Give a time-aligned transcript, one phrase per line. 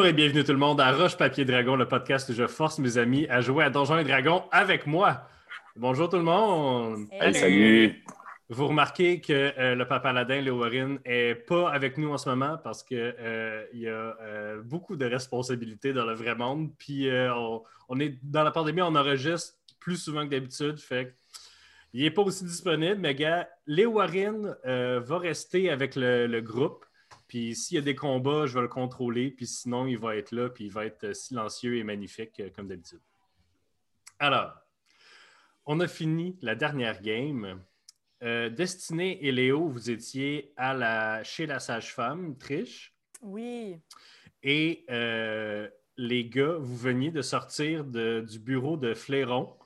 [0.00, 2.78] Bonjour et bienvenue tout le monde à Roche Papier Dragon, le podcast où je force
[2.78, 5.28] mes amis à jouer à Donjons et Dragons avec moi.
[5.76, 7.06] Bonjour tout le monde.
[7.12, 8.02] Hey, salut.
[8.48, 12.30] Vous remarquez que euh, le papa Ladin, Léo Warren, n'est pas avec nous en ce
[12.30, 16.70] moment parce qu'il euh, y a euh, beaucoup de responsabilités dans le vrai monde.
[16.78, 20.78] Puis on, on, est dans la pandémie, on enregistre plus souvent que d'habitude.
[20.78, 21.14] Fait
[21.92, 26.86] il n'est pas aussi disponible, mais gars, Léo Warren va rester avec le groupe.
[27.30, 29.30] Puis s'il y a des combats, je vais le contrôler.
[29.30, 32.66] Puis sinon, il va être là, puis il va être silencieux et magnifique euh, comme
[32.66, 32.98] d'habitude.
[34.18, 34.52] Alors,
[35.64, 37.62] on a fini la dernière game.
[38.24, 42.96] Euh, Destinée et Léo, vous étiez à la, chez la sage-femme, Triche.
[43.22, 43.76] Oui.
[44.42, 49.56] Et euh, les gars, vous veniez de sortir du bureau de Flairon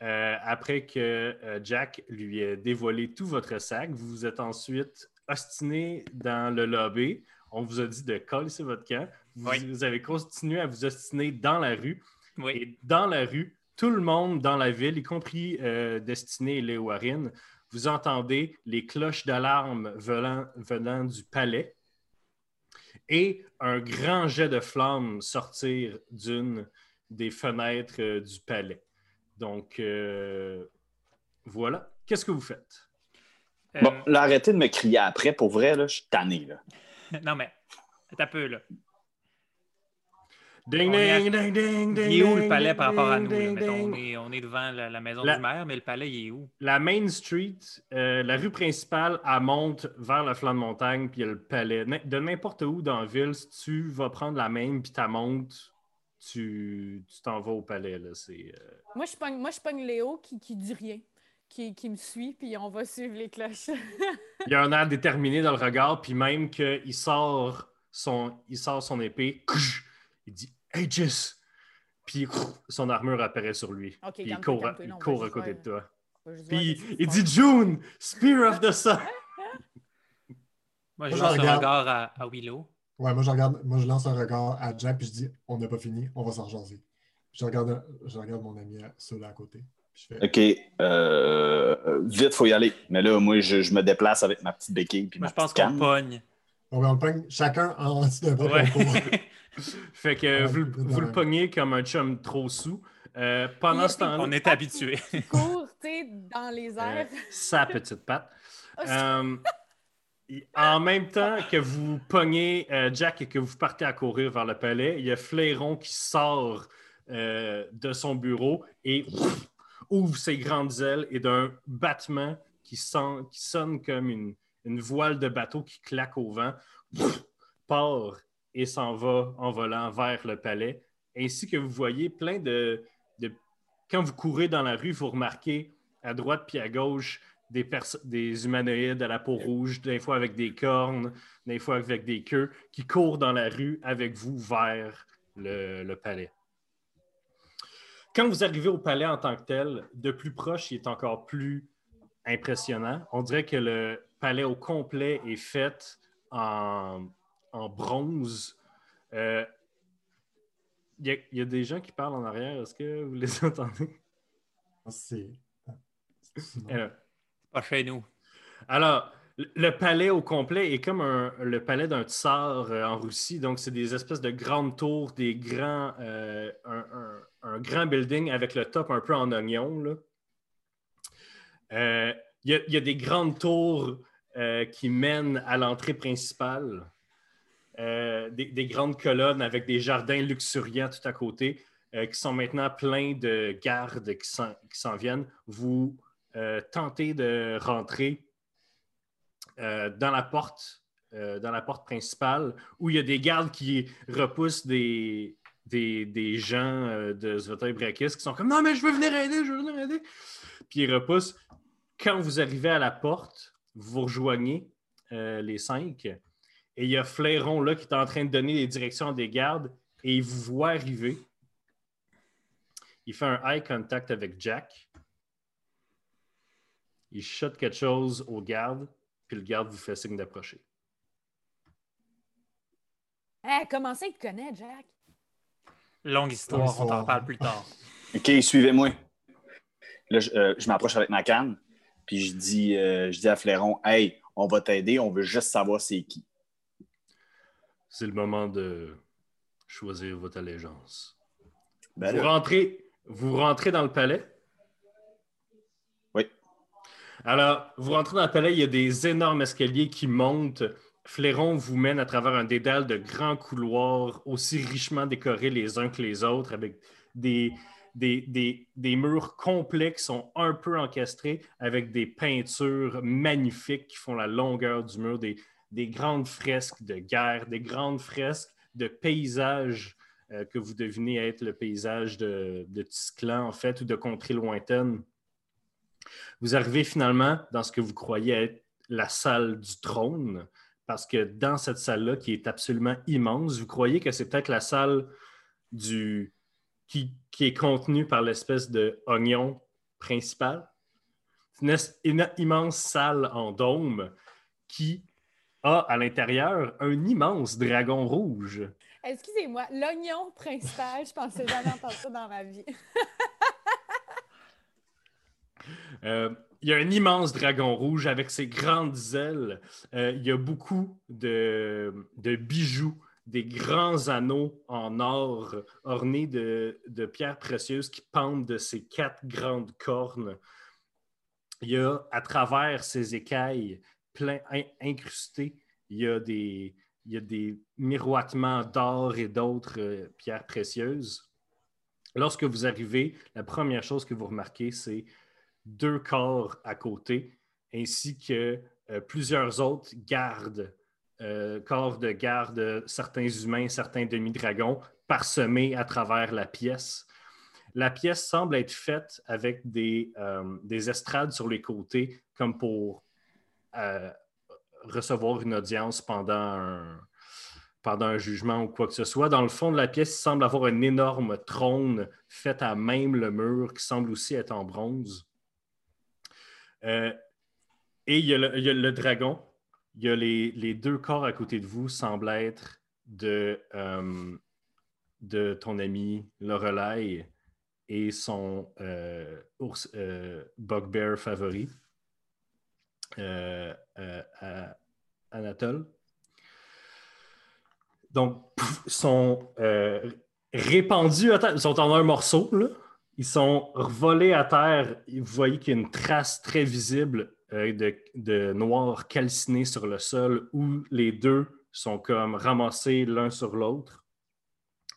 [0.00, 3.90] après que Jack lui ait dévoilé tout votre sac.
[3.92, 7.24] Vous vous êtes ensuite ostiné dans le lobby.
[7.50, 9.08] On vous a dit de coller votre camp.
[9.34, 12.02] Vous, avez continué à vous ostiner dans la rue.
[12.48, 16.62] Et dans la rue, tout le monde dans la ville, y compris euh, Destiné et
[16.62, 17.30] Léo Warren,
[17.70, 21.74] vous entendez les cloches d'alarme venant, venant, du palais
[23.08, 26.66] et un grand jet de flammes sortir d'une
[27.10, 28.82] des fenêtres euh, du palais.
[29.36, 30.66] Donc, euh,
[31.44, 31.92] voilà.
[32.06, 32.85] Qu'est-ce que vous faites?
[33.82, 35.32] Bon, euh, là, arrêtez de me crier après.
[35.32, 36.46] Pour vrai, là, je suis tanné.
[36.46, 37.20] Là.
[37.22, 37.50] non, mais,
[38.18, 38.58] un peu, là.
[40.68, 43.30] Ding, ding, ding, ding, ding, Il est où le palais par rapport à nous?
[43.30, 46.50] on, est, on, est, devant la, maison du maire, mais le palais, il est où?
[46.58, 47.58] La Main Street,
[47.94, 51.32] euh, la rue principale, elle monte vers le flanc de montagne, puis il y a
[51.32, 51.84] le palais.
[51.84, 55.72] De n'importe où dans la ville, si tu vas prendre la main, puis tu montes,
[56.18, 58.00] tu t'en vas au palais.
[58.00, 58.08] Là.
[58.08, 58.52] Euh,
[58.96, 60.98] moi, je pogne, moi, je pogne Léo qui, qui dit rien
[61.48, 63.70] qui, me suit, puis on va suivre les cloches.
[64.46, 68.58] il y a un air déterminé dans le regard, puis même qu'il sort son, il
[68.58, 69.44] sort son épée,
[70.26, 71.40] il dit Hey Jess!
[72.04, 72.26] Puis
[72.68, 73.98] son armure apparaît sur lui.
[74.14, 75.90] puis il court, il court à côté de toi.
[76.48, 78.98] Puis il dit June, Spear of the Sun!
[80.98, 82.68] moi, je lance un regard à, Willow.
[82.98, 85.58] Ouais, moi je, regarde, moi, je lance un regard à Jack, puis je dis On
[85.58, 86.82] n'a pas fini, on va s'en jaser.
[87.32, 89.64] Je regarde, je regarde mon ami seul à côté.
[90.22, 90.40] OK.
[90.80, 92.72] Euh, vite, faut y aller.
[92.90, 95.06] Mais là, moi, je, me déplace avec ma petite béquille.
[95.06, 96.20] Puis moi, je pense qu'on pogne.
[96.70, 98.64] On, on le pogne chacun en dessous d'un ouais.
[99.92, 102.82] Fait que vous, le pognez comme un chum trop sous.
[103.16, 104.18] Euh, pendant ce temps-là.
[104.20, 104.98] On est habitué.
[105.30, 107.08] court, tu sais, dans les euh, airs.
[107.30, 108.30] sa petite patte.
[110.28, 114.44] Oh, en même temps que vous pognez Jack et que vous partez à courir vers
[114.44, 116.66] le palais, il y a Flairon qui sort
[117.08, 119.06] de son bureau et
[119.90, 125.80] ouvre ses grandes ailes et d'un battement qui, sonne comme une, voile de bateau qui
[125.80, 126.54] claque au vent,
[127.66, 128.16] part
[128.54, 130.82] et s'en va en volant vers le palais.
[131.16, 132.82] Ainsi que vous voyez plein de,
[133.90, 135.72] Quand vous courez dans la rue, vous remarquez
[136.02, 137.20] à droite puis à gauche
[137.50, 137.68] des,
[138.04, 141.12] des humanoïdes à la peau rouge, des fois avec des cornes,
[141.46, 146.32] des fois avec des queues, qui courent dans la rue avec vous vers le palais.
[148.16, 151.26] Quand vous arrivez au palais en tant que tel, de plus proche, il est encore
[151.26, 151.68] plus
[152.24, 153.06] impressionnant.
[153.12, 155.98] On dirait que le palais au complet est fait
[156.30, 157.08] en,
[157.52, 158.58] bronze.
[159.12, 159.44] Euh,
[160.98, 162.62] il y, a des gens qui parlent en arrière.
[162.62, 164.00] Est-ce que vous les entendez?
[164.86, 165.28] Ah, c'est.
[166.70, 166.88] Euh,
[167.52, 168.02] pas chez nous.
[168.66, 173.38] Alors, le palais au complet est comme le palais d'un tsar euh, en Russie.
[173.38, 175.92] Donc, c'est des espèces de grandes tours, des grands,
[177.46, 179.96] un grand building avec le top un peu en oignon.
[181.72, 182.12] Euh,
[182.44, 183.98] il y, a des grandes tours
[184.36, 186.88] euh, qui mènent à l'entrée principale,
[187.80, 193.14] euh, des, grandes colonnes avec des jardins luxuriants tout à côté, qui sont maintenant pleins
[193.14, 194.28] de gardes qui
[194.78, 195.26] s'en viennent.
[195.46, 195.96] Vous
[196.70, 198.25] tentez de rentrer
[199.58, 200.82] dans la porte
[201.12, 206.86] dans la porte principale où il y a des gardes qui repoussent des, des, gens
[206.86, 209.58] euh, de Zveta Brakis qui sont comme Non, mais je veux venir aider, je veux
[209.58, 210.02] venir aider.
[210.68, 211.36] Puis ils repoussent.
[211.98, 214.68] Quand vous arrivez à la porte, vous rejoignez
[215.12, 216.04] euh, les cinq.
[216.04, 219.30] Et il y a Flairon là qui est en train de donner les directions des
[219.30, 219.72] gardes
[220.04, 221.18] et il vous voit arriver.
[223.06, 224.88] Il fait un eye contact avec Jack.
[227.12, 228.88] Il shot quelque chose au garde,
[229.26, 230.60] puis le garde vous fait signe d'approcher.
[233.42, 234.86] Hey, comment ça, il te connaît, Jack?
[236.04, 237.64] Longue histoire, on t'en parle plus tard.
[238.14, 238.90] OK, suivez-moi.
[240.10, 241.58] Là, je, euh, m'approche avec ma canne,
[242.06, 245.50] puis je dis, euh, je dis à Flairon, Hey, on va t'aider, on veut juste
[245.50, 246.24] savoir c'est qui.
[247.88, 248.96] C'est le moment de
[249.66, 251.18] choisir votre allégeance.
[251.96, 254.24] Ben Vous rentrez, vous rentrez dans le palais?
[257.28, 260.62] Alors, vous rentrez dans le palais, il y a des énormes escaliers qui montent.
[261.04, 265.88] Flairon vous mène à travers un dédale de grands couloirs aussi richement décorés les uns
[265.88, 266.78] que les autres, avec
[267.16, 267.52] des,
[267.96, 273.96] des, des- des murs complets qui sont un peu encastrés, avec des peintures magnifiques qui
[273.96, 275.34] font la longueur du mur, des,
[275.72, 279.96] des grandes fresques de guerre, des grandes fresques de paysages
[280.30, 282.84] euh, que vous devinez être le paysage de, de
[283.32, 285.02] en fait, ou de contrées lointaines.
[286.40, 290.46] Vous arrivez finalement dans ce que vous croyez être la salle du trône,
[290.86, 294.60] parce que dans cette salle-là, qui est absolument immense, vous croyez que c'est peut-être la
[294.60, 295.08] salle
[295.72, 296.32] du...
[296.86, 299.60] qui, qui est contenue par l'espèce de oignon
[299.98, 300.68] principal?
[301.58, 304.12] C'est une, immense salle en dôme
[304.68, 305.02] qui
[305.62, 308.68] a à l'intérieur un immense dragon rouge.
[309.02, 312.64] Excusez-moi, l'oignon principal, je pensais jamais entendre ça dans ma vie.
[316.04, 316.30] Euh,
[316.62, 319.60] il y a un immense dragon rouge avec ses grandes ailes.
[319.94, 321.92] Euh, il y a beaucoup de,
[322.36, 328.84] bijoux, des grands anneaux en or ornés de, de pierres précieuses qui pendent de ses
[328.84, 330.36] quatre grandes cornes.
[331.62, 333.80] Il y a à travers ses écailles
[334.12, 335.56] plein, in- incrustées,
[335.88, 341.30] il y a des, il y a des miroitements d'or et d'autres euh, pierres précieuses.
[342.14, 345.04] Lorsque vous arrivez, la première chose que vous remarquez, c'est
[345.66, 347.38] deux corps à côté,
[347.74, 350.72] ainsi que euh, plusieurs autres gardes,
[351.20, 357.06] euh, corps de garde, certains humains, certains demi-dragons, parsemés à travers la pièce.
[357.74, 363.04] La pièce semble être faite avec des, euh, des estrades sur les côtés, comme pour
[364.84, 366.80] recevoir une audience pendant
[367.82, 369.28] pendant un jugement ou quoi que ce soit.
[369.28, 373.14] Dans le fond de la pièce, il semble avoir un énorme trône fait à même
[373.14, 375.24] le mur qui semble aussi être en bronze.
[376.86, 377.12] Euh,
[378.06, 379.40] et il y, a le, dragon.
[379.96, 384.36] Il y a les, deux corps à côté de vous semblent être de, euh,
[385.20, 387.28] de ton ami Lorelai
[387.88, 389.90] et son euh, ours,
[390.58, 391.68] bugbear favori,
[395.32, 395.86] Anatole.
[398.12, 399.52] Donc, pff, sont
[400.52, 401.32] répandus.
[401.52, 402.68] Ils sont en un morceau, là.
[403.18, 404.96] Ils sont volés à terre.
[405.08, 409.86] Vous voyez qu'il y a une trace très visible euh, de, de noir calciné sur
[409.86, 414.04] le sol où les deux sont comme ramassés l'un sur l'autre.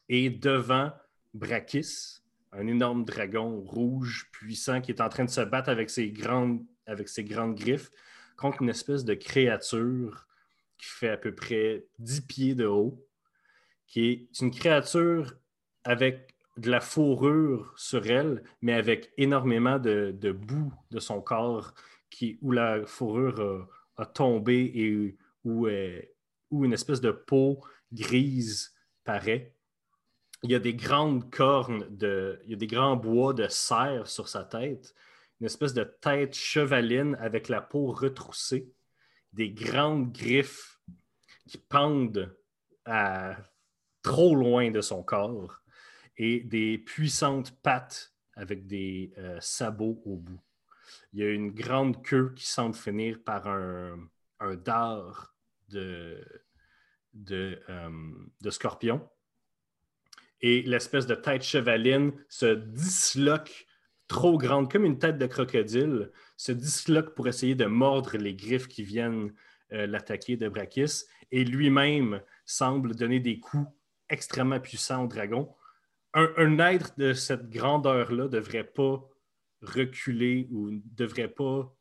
[0.09, 0.91] Et devant
[1.33, 2.21] Brakis,
[2.51, 6.65] un énorme dragon rouge puissant qui est en train de se battre avec ses grandes,
[6.85, 7.91] avec ses grandes griffes
[8.35, 10.25] contre une espèce de créature
[10.77, 13.05] qui fait à peu près 10 pieds de haut,
[13.87, 15.35] qui est une créature
[15.83, 21.73] avec de la fourrure sur elle, mais avec énormément de, de boue de son corps
[22.09, 26.01] qui, où la fourrure a, tombé et où, euh,
[26.51, 27.63] où une espèce de peau
[27.93, 28.73] grise
[29.05, 29.55] paraît.
[30.43, 34.07] Il y a des grandes cornes, de, il y a des grands bois de cerf
[34.07, 34.93] sur sa tête,
[35.39, 38.73] une espèce de tête chevaline avec la peau retroussée,
[39.31, 40.79] des grandes griffes
[41.47, 42.35] qui pendent
[42.85, 43.37] à
[44.01, 45.58] trop loin de son corps
[46.19, 50.39] et des puissantes pattes avec des euh, sabots au bout.
[51.13, 53.97] Il y a une grande queue qui semble finir par un,
[54.39, 55.33] un dard
[55.69, 56.21] de,
[57.31, 57.89] euh,
[58.41, 59.09] de scorpion.
[60.41, 63.65] Et l'espèce de tête chevaline se disloque
[64.07, 68.67] trop grande, comme une tête de crocodile, se disloque pour essayer de mordre les griffes
[68.67, 69.33] qui viennent
[69.71, 71.05] euh, l'attaquer de Brakis.
[71.31, 73.67] Et lui-même semble donner des coups
[74.09, 75.53] extrêmement puissants au dragon.
[76.13, 79.07] Un, être de cette grandeur-là ne devrait pas
[79.61, 81.71] reculer ou ne devrait pas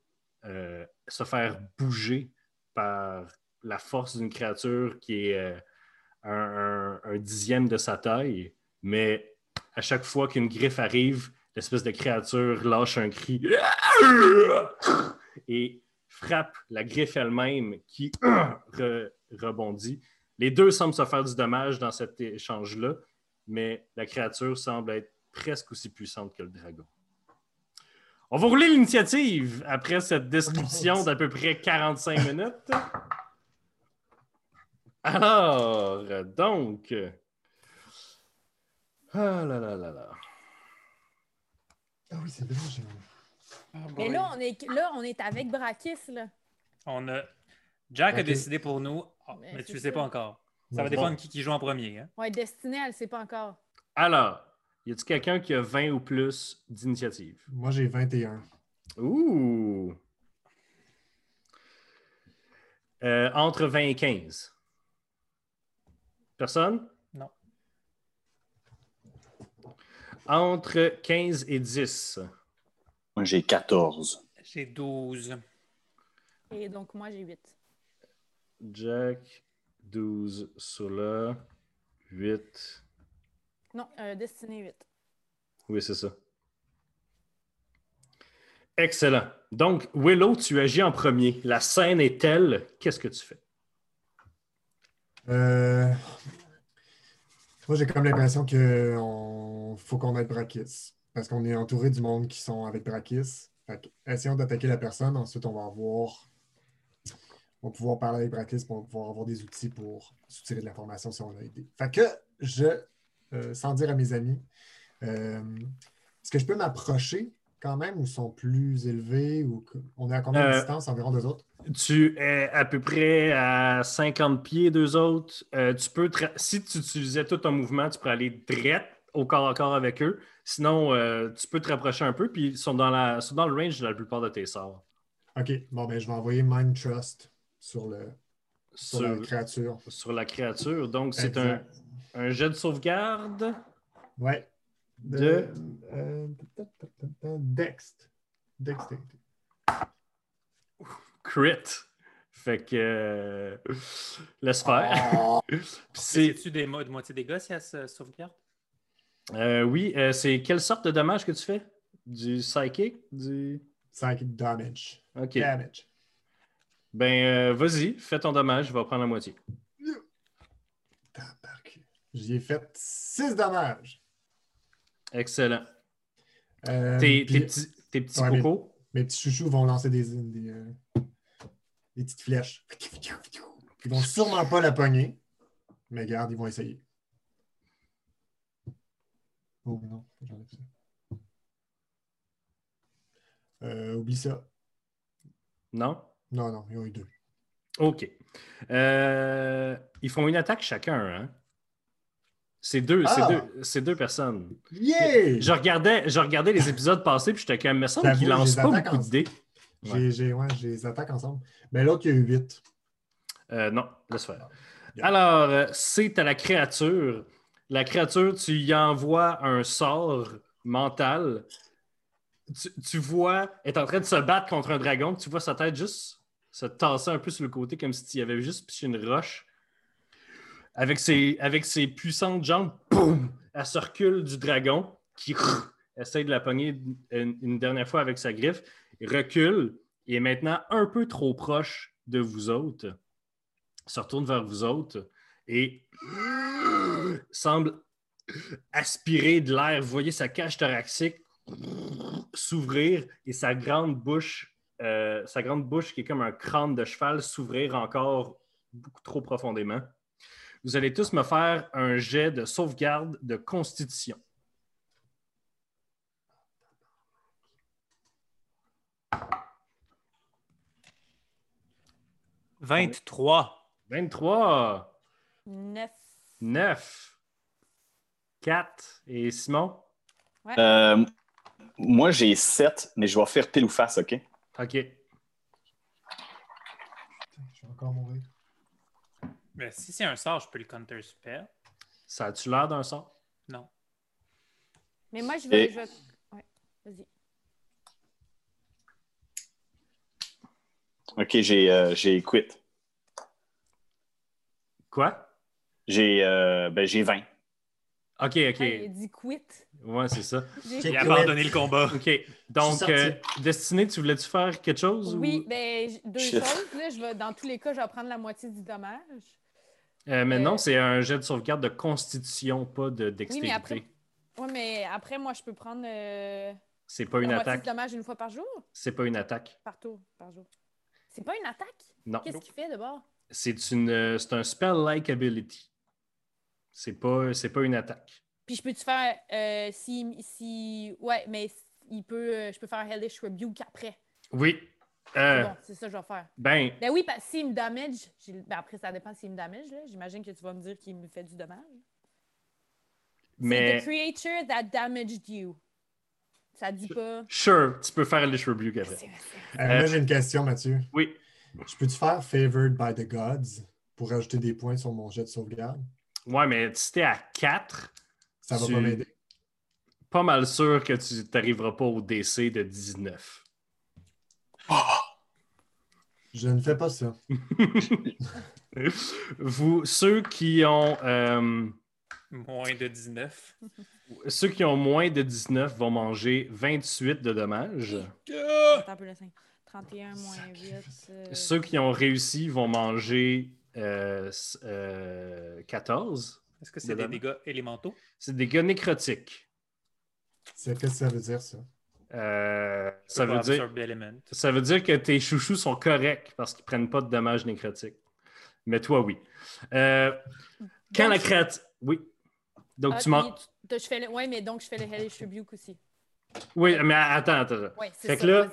[0.45, 2.31] euh, se faire bouger
[2.75, 3.27] par
[3.63, 8.55] la force d'une créature qui est euh, un, dixième de sa taille.
[8.83, 9.35] Mais
[9.75, 13.43] à chaque fois qu'une griffe arrive, l'espèce de créature lâche un cri
[15.49, 20.01] et frappe la griffe elle-même qui re- rebondit.
[20.39, 22.95] Les deux semblent se faire du dommage dans cet échange-là,
[23.49, 26.87] mais la créature semble être presque aussi puissante que le dragon.
[28.31, 32.71] On va rouler l'initiative après cette description d'à peu près 45 minutes.
[35.03, 36.95] Alors, donc.
[39.15, 40.11] Ah là là là là.
[42.11, 42.83] Ah oui, c'est vrai, j'ai.
[43.97, 46.27] Mais là, on est, là, on est avec Brakis, là.
[46.87, 47.23] On a...
[47.91, 49.93] Jack a décidé pour nous, Ah, Mais mais tu ne sais ça.
[49.93, 50.41] pas encore.
[50.75, 51.99] Ça va dépendre qui, qui joue en premier.
[51.99, 52.09] Hein?
[52.17, 53.57] Ouais, Destinée, elle sait pas encore.
[53.97, 54.45] Alors,
[54.85, 57.41] y a-t-il quelqu'un qui a 20 ou plus d'initiative?
[57.49, 58.43] Moi, j'ai 21.
[58.99, 59.95] Ouh!
[63.03, 64.55] Euh, entre 20 et 15.
[66.37, 66.89] Personne?
[67.15, 67.31] Non.
[70.27, 72.21] Entre 15 et 10.
[73.17, 74.29] Moi, j'ai 14.
[74.43, 75.37] J'ai 12.
[76.51, 77.39] Et donc, moi, j'ai 8.
[78.73, 79.45] Jack,
[79.91, 81.35] 12 sur le
[82.11, 82.85] 8.
[83.75, 84.75] Non, euh, Destinée 8.
[85.69, 86.15] Oui, c'est ça.
[88.77, 89.25] Excellent.
[89.51, 91.41] Donc, Willow, tu agis en premier.
[91.45, 93.41] La scène est telle, qu'est-ce que tu fais?
[95.29, 95.93] Euh,
[97.67, 98.95] Moi, j'ai comme l'impression qu'il
[99.79, 100.95] faut qu'on aide Brakis.
[101.13, 103.51] Parce qu'on est entouré du monde qui sont avec Brakis.
[103.67, 105.17] Fait que, essayons d'attaquer la personne.
[105.17, 106.28] Ensuite, on va avoir.
[107.63, 111.11] On va pouvoir parler avec Brakis pour pouvoir avoir des outils pour soutirer de l'information
[111.11, 111.67] si on l'a aidé.
[111.77, 112.03] Fait que
[112.39, 112.67] je,
[113.33, 114.41] euh, sans dire à mes amis,
[115.03, 115.41] euh,
[116.23, 119.65] est-ce que je peux m'approcher quand même ou sont plus élevés ou
[119.97, 121.45] on est à combien de Euh, distance environ deux autres?
[121.75, 125.43] Tu es à peu près à 50 pieds d'eux autres.
[125.53, 129.55] Tu peux si tu utilisais tout ton mouvement, tu pourrais aller direct au corps à
[129.55, 130.21] corps avec eux.
[130.45, 130.93] Sinon,
[131.35, 133.81] tu peux te rapprocher un peu, puis ils sont dans, la, sont dans le range
[133.81, 134.85] de la plupart de tes sorts.
[135.37, 138.13] OK, bon, ben, je vais envoyer Mind Trust sur, le,
[138.75, 139.79] sur la créature.
[139.89, 140.89] sur la créature.
[140.89, 141.63] Donc, c'est un,
[142.15, 143.55] un jet de sauvegarde.
[144.19, 144.49] Ouais.
[144.99, 145.49] De-
[145.93, 146.27] euh,
[147.23, 148.11] Dext.
[148.59, 149.17] Dextérité.
[151.23, 151.85] Crit.
[152.31, 152.77] Fait que.
[152.77, 153.57] euh,
[154.43, 154.91] laisse faire.
[155.41, 155.41] Oh,
[155.95, 158.33] c'est- C'est-tu des de moitié des gars si elle se sauvegarde?
[159.35, 161.63] euh, oui, euh, c'est quelle sorte de dommage que tu fais?
[162.07, 162.97] Du psychic?
[163.13, 163.63] Du.
[163.93, 165.03] Psychic damage.
[165.17, 165.39] Ok.
[165.39, 165.88] Damage.
[166.93, 169.35] Ben, euh, vas-y, fais ton dommage, je vais prendre la moitié.
[172.15, 174.03] J'y ai fait 6 dommages.
[175.13, 175.65] Excellent.
[176.69, 178.43] Euh, tes, puis tes petits, tes petits ouais.
[178.95, 180.73] Mes petits chouchous vont lancer des, des, euh,
[181.95, 182.67] des petites flèches.
[183.85, 185.19] Ils vont sûrement pas la pogner.
[185.91, 186.83] Mais garde, ils vont essayer.
[189.65, 190.59] Oh non, j'en ai plus.
[193.63, 194.47] Euh, oublie ça.
[195.73, 196.03] Non?
[196.33, 197.07] Non, non, ils ont eu deux.
[197.79, 198.09] OK.
[198.71, 201.31] Euh, ils font une attaque chacun, hein?
[202.61, 203.29] C'est deux, c'est Ah!
[203.29, 204.51] deux, c'est deux personnes.
[204.73, 205.41] Yeah!
[205.41, 208.57] Je regardais, je regardais les épisodes passés, puis j'étais quand même, me semble qu'ils lancent
[208.57, 209.25] pas beaucoup en- de dés.
[209.85, 211.41] J'ai, j'ai, ouais, j'ai les attaques ensemble.
[211.71, 212.63] Mais l'autre, il y a eu 8.
[213.53, 214.49] Euh, non, laisse faire.
[215.01, 217.25] Alors, euh, c'est à la créature.
[217.71, 220.29] La créature, tu y envoies un sort
[220.65, 221.45] mental.
[222.61, 225.15] Tu, tu vois, elle est en train de se battre contre un dragon.
[225.15, 226.18] Tu vois sa tête juste
[226.59, 229.47] se tasser un peu sur le côté comme s'il y avait juste une roche.
[230.75, 235.37] Avec ses, avec ses puissantes jambes, boum, elle se recule du dragon qui
[235.97, 236.81] essaie de la pogner
[237.13, 238.63] une, dernière fois avec sa griffe.
[239.01, 239.77] Il recule
[240.09, 242.99] et est maintenant un peu trop proche de vous autres
[243.87, 245.09] se retourne vers vous autres
[245.47, 245.87] et
[247.31, 247.81] semble
[248.73, 249.81] aspirer de l'air.
[249.81, 251.17] Vous voyez sa cage thoracique
[252.35, 256.85] s'ouvrir et sa grande bouche, euh, sa grande bouche qui est comme un crâne de
[256.85, 258.37] cheval, s'ouvrir encore
[258.73, 259.81] beaucoup trop profondément.
[260.65, 264.17] Vous allez tous me faire un jet de sauvegarde de constitution.
[272.61, 273.71] 23.
[273.89, 275.01] 23,
[275.47, 275.91] 9.
[276.41, 277.19] 9,
[278.43, 279.77] 4 et Simon?
[280.57, 281.05] Euh,
[281.79, 284.21] moi, j'ai 7, mais je vais faire pile ou face, OK?
[284.59, 284.73] OK.
[287.53, 288.23] Je vais encore mourir.
[289.55, 291.49] Mais si c'est un sort, je peux le counter spell.
[292.07, 293.15] Ça a-tu l'air d'un sort?
[293.49, 293.69] Non.
[295.13, 295.65] Mais moi, je vais.
[295.67, 295.89] Et- je vais-
[296.33, 296.45] Ouais,
[296.85, 297.07] vas-y.
[301.17, 302.47] OK, j'ai euh, j'ai quit.
[304.91, 305.29] Quoi?
[305.87, 307.23] J'ai euh, ben, j'ai 20.
[308.21, 308.57] OK, OK.
[308.61, 309.41] Ah, il a dit quit.
[309.85, 310.43] Ouais, c'est ça.
[310.69, 311.89] J'ai- Il a abandonné le combat.
[311.95, 312.11] OK.
[312.51, 315.15] Donc, euh, Destiné, tu voulais-tu faire quelque chose?
[315.15, 316.41] Oui, ou- ben deux Shit.
[316.45, 316.67] choses.
[316.77, 318.99] Là, je vais, dans tous les cas, je vais prendre la moitié du dommage.
[320.09, 323.47] Euh, mais Euh, non, c'est un jet de sauvegarde de constitution, pas de Oui, dextérité.
[323.47, 323.85] mais après,
[324.39, 326.53] ouais, mais après, moi, je peux prendre euh,
[326.87, 327.65] C'est pas une la moitié attaque.
[327.65, 329.59] du dommage une fois par jour, C'est pas une attaque.
[329.63, 330.47] par tour, par jour.
[331.09, 331.69] C'est pas une attaque?
[332.07, 332.21] Non.
[332.21, 333.01] Qu'est-ce qu'il fait d'abord?
[333.31, 335.71] C'est une, euh, c'est un spell-like ability.
[336.81, 338.23] C'est pas, c'est pas une attaque.
[338.47, 340.97] Puis je peux-tu faire euh, si, si.
[341.01, 341.51] Ouais, mais
[341.91, 342.33] il peut.
[342.37, 343.99] euh, je peux faire Hellish Rebuke après.
[344.31, 344.61] Oui.
[345.17, 346.29] Euh, Bon, c'est ça que je vais faire.
[346.37, 347.97] ben, Ben oui, parce que s'il me damage,
[348.47, 349.71] ben après, ça dépend s'il me damage.
[349.73, 349.79] là.
[349.89, 351.59] J'imagine que tu vas me dire qu'il me fait du dommage.
[353.41, 355.59] C'est mais the creature that damaged you.
[356.55, 357.25] Ça dit pas.
[357.29, 358.95] sure, tu peux faire Elish Rebuke après.
[358.95, 360.79] Euh, Euh, Moi, j'ai une question, Mathieu.
[360.93, 361.13] Oui.
[361.67, 363.65] Je peux-tu faire Favored by the Gods
[363.97, 365.83] pour rajouter des points sur mon jet de sauvegarde?
[366.29, 367.93] Ouais, mais si t'es à 4,
[368.41, 369.07] Ça va Tu- pas m'aider.
[370.11, 373.45] pas mal sûr que tu n'arriveras pas au DC de 19.
[376.35, 377.15] Je ne fais pas ça.
[379.39, 381.67] Vous, ceux qui ont euh,
[382.31, 383.59] Moins de 19.
[384.29, 387.97] ceux qui ont moins de 19 vont manger 28 de dommages.
[388.77, 389.31] Attends un peu le 5.
[389.67, 390.75] 31 moins 8.
[391.11, 396.43] euh, Ceux qui ont réussi vont manger euh, s- euh, 14.
[396.61, 397.95] Est-ce que c'est des dégâts élémentaux?
[398.19, 399.49] C'est des gars nécrotiques.
[400.55, 401.59] C'est qu'est-ce que ça veut dire, ça?
[402.15, 403.71] Euh, ça, veut dire,
[404.33, 407.97] ça veut dire que tes chouchous sont corrects parce qu'ils prennent pas de dommages nécrotiques.
[408.67, 409.19] Mais toi, oui.
[409.75, 410.11] Euh,
[410.95, 411.63] quand donc, la créature.
[411.83, 412.01] Oui.
[412.79, 414.09] Donc, ah, tu le...
[414.09, 415.77] Ouais, mais donc je fais le Hellish Rebuke aussi.
[416.55, 417.57] Oui, mais attends, attends.
[417.79, 418.23] Ouais, c'est Fait ça.
[418.23, 418.49] que là-.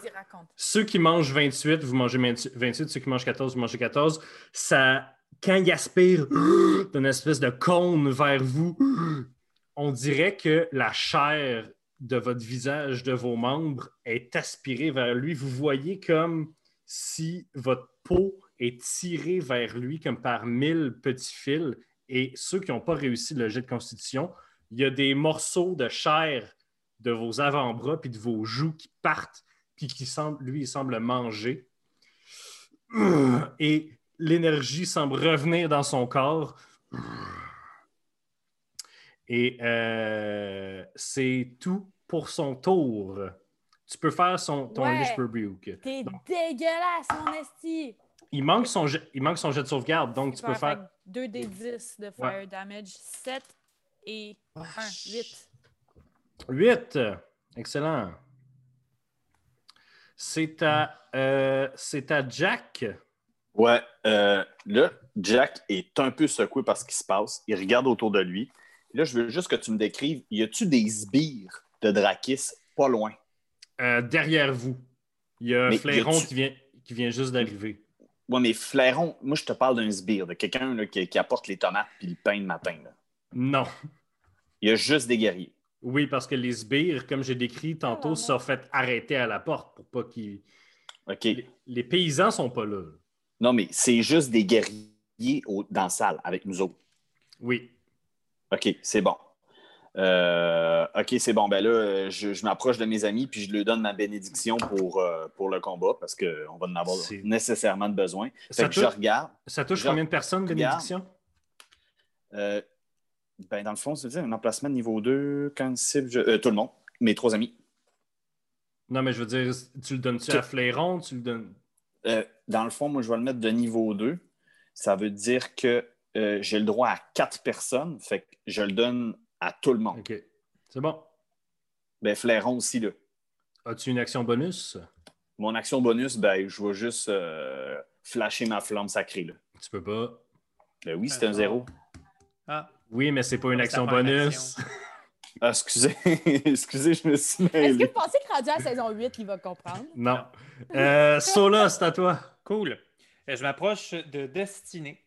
[0.56, 2.90] Ceux qui mangent 28, vous mangez 28.
[2.90, 4.22] Ceux qui mangent 14, vous mangez 14.
[4.52, 8.78] Ça, quand ils aspirent d'une espèce de cône vers vous,
[9.76, 15.34] on dirait que la chair de votre visage, de vos membres, est aspirée vers lui.
[15.34, 16.54] Vous voyez comme
[16.86, 21.76] si votre peau est tirée vers lui comme par mille petits fils.
[22.08, 24.32] Et ceux qui n'ont pas réussi le jet de constitution,
[24.72, 26.56] il y a des morceaux de chair
[27.00, 29.44] de vos avant-bras puis de vos joues qui partent
[29.76, 31.68] puis qui semble, lui, il semble manger.
[34.20, 36.56] L'énergie semble revenir dans son corps.
[39.28, 43.20] Et euh, c'est tout pour son tour.
[43.88, 45.16] Tu peux faire son, ton Ouais.
[45.16, 45.80] Rebuke.
[45.82, 47.96] T'es dégueulasse, mon esti!
[48.32, 51.28] Il manque, son jet, il manque son jet de sauvegarde, donc tu peux faire 2
[51.28, 53.44] des 10 de fire damage, 7
[54.06, 54.64] et 1,
[55.08, 55.50] 8.
[56.50, 57.00] 8.
[57.56, 58.12] Excellent.
[60.16, 62.86] C'est à, euh, c'est à Jack.
[63.56, 67.44] Ouais, euh, là, Jack est un peu secoué par ce qui se passe.
[67.48, 68.52] Il regarde autour de lui.
[68.94, 72.88] Là, je veux juste que tu me décrives, y a-tu des sbires de Drakis pas
[72.88, 73.12] loin?
[73.82, 74.78] Euh, derrière vous.
[75.42, 77.82] Il y a Mais Flairon qui vient, qui vient juste d'arriver.
[78.30, 81.58] Ouais, mais Flairon, moi, je te parle d'un sbire, de quelqu'un qui, qui apporte les
[81.58, 82.76] tomates puis le pain le matin.
[82.84, 82.92] là.
[83.34, 83.66] Non.
[84.62, 85.54] Il y a juste des guerriers.
[85.82, 89.28] Oui, parce que les sbires, comme j'ai décrit tantôt, Ah, se sont fait arrêter à
[89.28, 90.42] la porte pour pas qu'ils.
[91.08, 91.24] OK.
[91.24, 92.82] Les, les paysans sont pas là.
[93.40, 96.76] Non, mais c'est juste des guerriers au- dans la salle avec nous autres.
[97.40, 97.70] Oui.
[98.52, 99.16] OK, c'est bon.
[99.98, 101.48] Euh, OK, c'est bon.
[101.48, 105.00] Ben là, je, je m'approche de mes amis puis je leur donne ma bénédiction pour,
[105.00, 108.30] euh, pour le combat parce qu'on va en avoir nécessairement de besoin.
[108.48, 109.30] Fait Ça que je touche- regarde.
[109.48, 111.06] Ça touche combien de personnes, bénédiction?
[112.34, 112.62] Euh,
[113.50, 116.50] ben, dans le fond, c'est un emplacement de niveau 2, quand cible, je- euh, tout
[116.50, 116.70] le monde,
[117.00, 117.54] mes trois amis.
[118.90, 121.00] Non, mais je veux dire, tu le donnes-tu Tu- à Flairon?
[121.00, 121.54] Tu le donnes?
[122.48, 124.18] Dans le fond, moi, je vais le mettre de niveau 2.
[124.74, 128.00] Ça veut dire que euh, j'ai le droit à quatre personnes.
[128.00, 130.00] Fait que je le donne à tout le monde.
[130.00, 130.14] OK.
[130.70, 131.02] C'est bon.
[132.02, 132.90] Ben, Flairon aussi, là.
[133.66, 134.78] As-tu une action bonus?
[135.38, 139.34] Mon action bonus, ben, je vais juste euh, flasher ma flamme sacrée, là.
[139.62, 140.12] Tu peux pas.
[140.86, 141.66] Ben oui, c'est un zéro.
[142.48, 144.58] Ah, Oui, mais c'est pas une action bonus.
[144.58, 144.64] action.
[145.42, 145.94] Ah, excusez,
[146.46, 147.86] excusez, je me suis Est-ce que mêlé.
[147.88, 149.84] vous pensez que rendu à saison 8, il va comprendre?
[149.94, 150.20] non.
[150.74, 152.18] Euh, Sola, c'est à toi.
[152.46, 152.80] Cool.
[153.30, 155.04] Euh, Je m'approche de Destinée.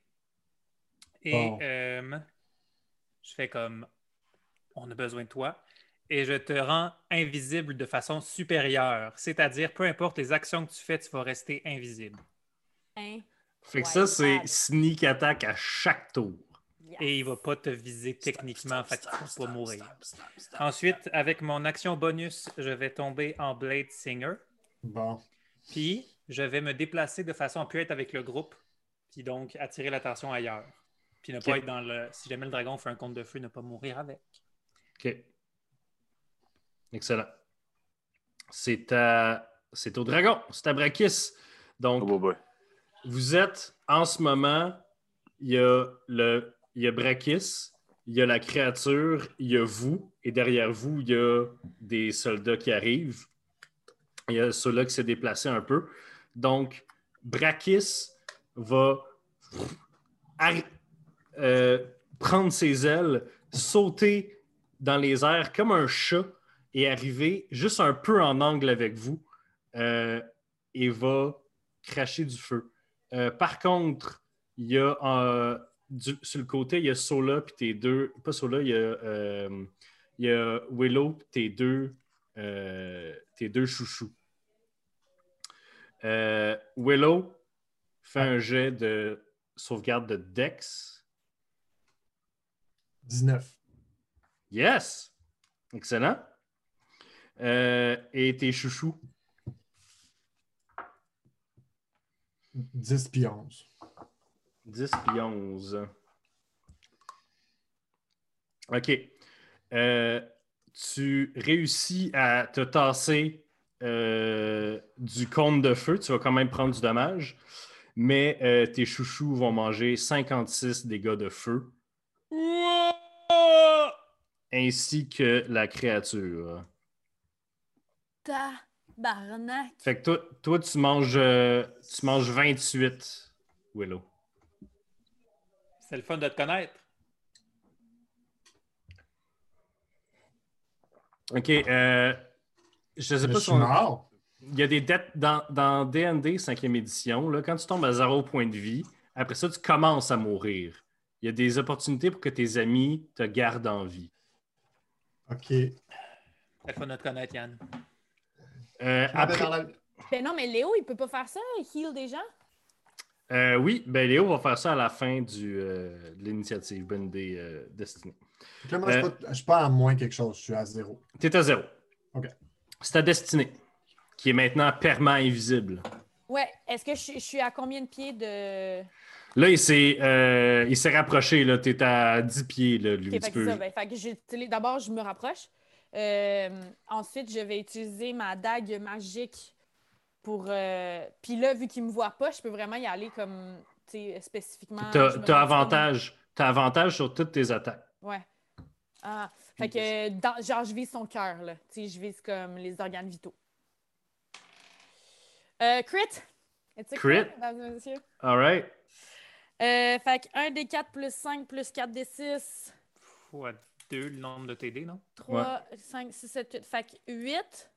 [1.22, 2.18] Et euh,
[3.22, 3.87] je fais comme
[4.74, 5.62] on a besoin de toi.
[6.11, 9.12] Et je te rends invisible de façon supérieure.
[9.16, 12.18] C'est-à-dire, peu importe les actions que tu fais, tu vas rester invisible.
[12.96, 13.20] Hein?
[13.62, 16.33] Fait que ça, c'est sneak attack à chaque tour.
[16.83, 16.96] Yes.
[17.01, 19.85] Et il va pas te viser techniquement, fait que tu vas pas mourir.
[20.59, 24.35] Ensuite, avec mon action bonus, je vais tomber en Blade Singer.
[24.83, 25.20] Bon.
[25.70, 28.55] Puis, je vais me déplacer de façon à pu être avec le groupe,
[29.11, 30.67] puis donc attirer l'attention ailleurs.
[31.23, 32.09] Puis ne pas être dans le.
[32.12, 34.21] Si jamais le dragon fait un compte de feu, ne pas mourir avec.
[34.99, 35.17] OK.
[36.93, 37.27] Excellent.
[38.51, 39.51] C'est à...
[39.73, 40.41] C'est au dragon.
[40.51, 41.33] C'est à Brakis.
[41.79, 42.35] Donc, Oh, boy, boy.
[43.05, 44.73] vous êtes en ce moment,
[45.41, 47.73] il y a le il y a Brakis,
[48.07, 51.47] il y a la créature, il y a vous, et derrière vous, il y a
[51.81, 53.27] des soldats qui arrivent.
[54.29, 55.88] Il y a ceux-là qui s'est déplacé un peu.
[56.38, 56.85] Donc,
[57.24, 58.11] Brakis
[58.55, 59.03] va
[61.37, 61.85] euh,
[62.20, 64.40] prendre ses ailes, sauter
[64.79, 66.24] dans les airs comme un chat
[66.74, 69.20] et arriver juste un peu en angle avec vous.
[69.74, 70.22] Euh,
[70.74, 71.37] et va
[71.83, 72.70] cracher du feu.
[73.12, 74.22] Euh, par contre,
[74.57, 75.59] il y a
[76.22, 78.12] sur le côté, il y a Sola puis tes deux.
[78.22, 79.48] Pas Sola, il y a,
[80.18, 81.96] il y a Willow puis tes deux,
[82.37, 84.12] tes deux chouchous.
[86.05, 87.35] Euh, Willow
[88.03, 89.25] fait un jet de
[89.57, 91.05] sauvegarde de Dex.
[93.05, 93.57] 19.
[94.51, 95.13] Yes!
[95.73, 96.19] Excellent.
[97.41, 99.01] Euh, et tes chouchous?
[102.55, 103.69] 10 puis 11.
[104.65, 105.87] 10 puis 11.
[108.69, 108.91] OK.
[109.73, 110.21] Euh,
[110.73, 113.48] tu réussis à te tasser
[113.83, 115.99] euh, du cône de feu.
[115.99, 117.37] Tu vas quand même prendre du dommage.
[117.97, 121.73] Mais euh, tes chouchous vont manger 56 dégâts de feu.
[124.53, 126.64] Ainsi que la créature.
[128.25, 129.73] Tabarnak.
[129.79, 131.64] Fait que toi, toi tu, manges, euh,
[131.97, 133.33] tu manges 28,
[133.75, 134.03] Willow.
[135.88, 136.75] C'est le fun de te connaître.
[141.33, 141.51] OK.
[141.51, 142.14] euh,
[142.99, 144.11] je sais Je pas suis si on- mort.
[144.41, 147.29] Il y a des dettes dans, dans DND 5e édition.
[147.29, 148.85] Là, quand tu tombes à zéro point de vie,
[149.17, 150.85] après ça, tu commences à mourir.
[151.23, 154.11] Il y a des opportunités pour que tes amis te gardent en vie.
[155.31, 155.53] OK.
[156.77, 157.59] Fun de te connaître, Yann.
[158.83, 159.67] Euh, après, la-
[160.13, 162.17] Ben non, mais Léo, il peut pas faire ça, il heal des gens?
[163.33, 167.05] euh, oui, ben Léo va faire ça à la fin du, euh, de l'initiative Bonne
[167.07, 167.67] idée euh,
[168.71, 170.37] là, moi, je Euh, suis pas- pas à moins quelque chose.
[170.39, 171.03] Je suis à zéro.
[171.21, 171.63] Tu es à zéro.
[172.15, 172.27] OK.
[172.81, 173.53] C'est ta destinée,
[174.17, 175.83] qui est maintenant permanent invisible.
[176.29, 178.83] Ouais, est-ce que je, je suis à combien de pieds de.
[179.37, 181.45] Là, il s'est euh, il s'est rapproché.
[181.62, 182.79] Tu es à 10 pieds.
[182.79, 183.57] Là, lui, Ok, tu fait que peux- c'est ça.
[183.57, 185.49] Ben, fait que D'abord, je me rapproche.
[185.95, 186.51] Euh,
[186.88, 189.55] ensuite, je vais utiliser ma dague magique
[190.23, 190.47] pour.
[190.49, 193.57] euh, Puis là, vu qu'il me voit pas, je peux vraiment y aller comme.
[193.91, 194.83] tu sais, spécifiquement.
[194.93, 196.14] T'as t'as avantage.
[196.35, 197.85] T'as avantage sur toutes tes attaques.
[198.03, 198.21] Ouais.
[199.03, 201.55] Ah, fait que, dans- genre, je vise son cœur, là.
[201.55, 203.35] Tu sais, je vise comme les organes vitaux.
[205.63, 205.99] Euh, crit!
[206.93, 207.25] Crit?
[207.55, 207.97] messieurs.
[208.21, 208.65] All right.
[209.61, 212.73] Euh, fait que 1 des 4 plus 5 plus 4 des 6.
[213.31, 213.53] Fois
[213.91, 215.01] deux, le nombre de TD, non?
[215.17, 216.65] 3, 5, 6, 7, 8.
[216.65, 217.71] Fait que 8.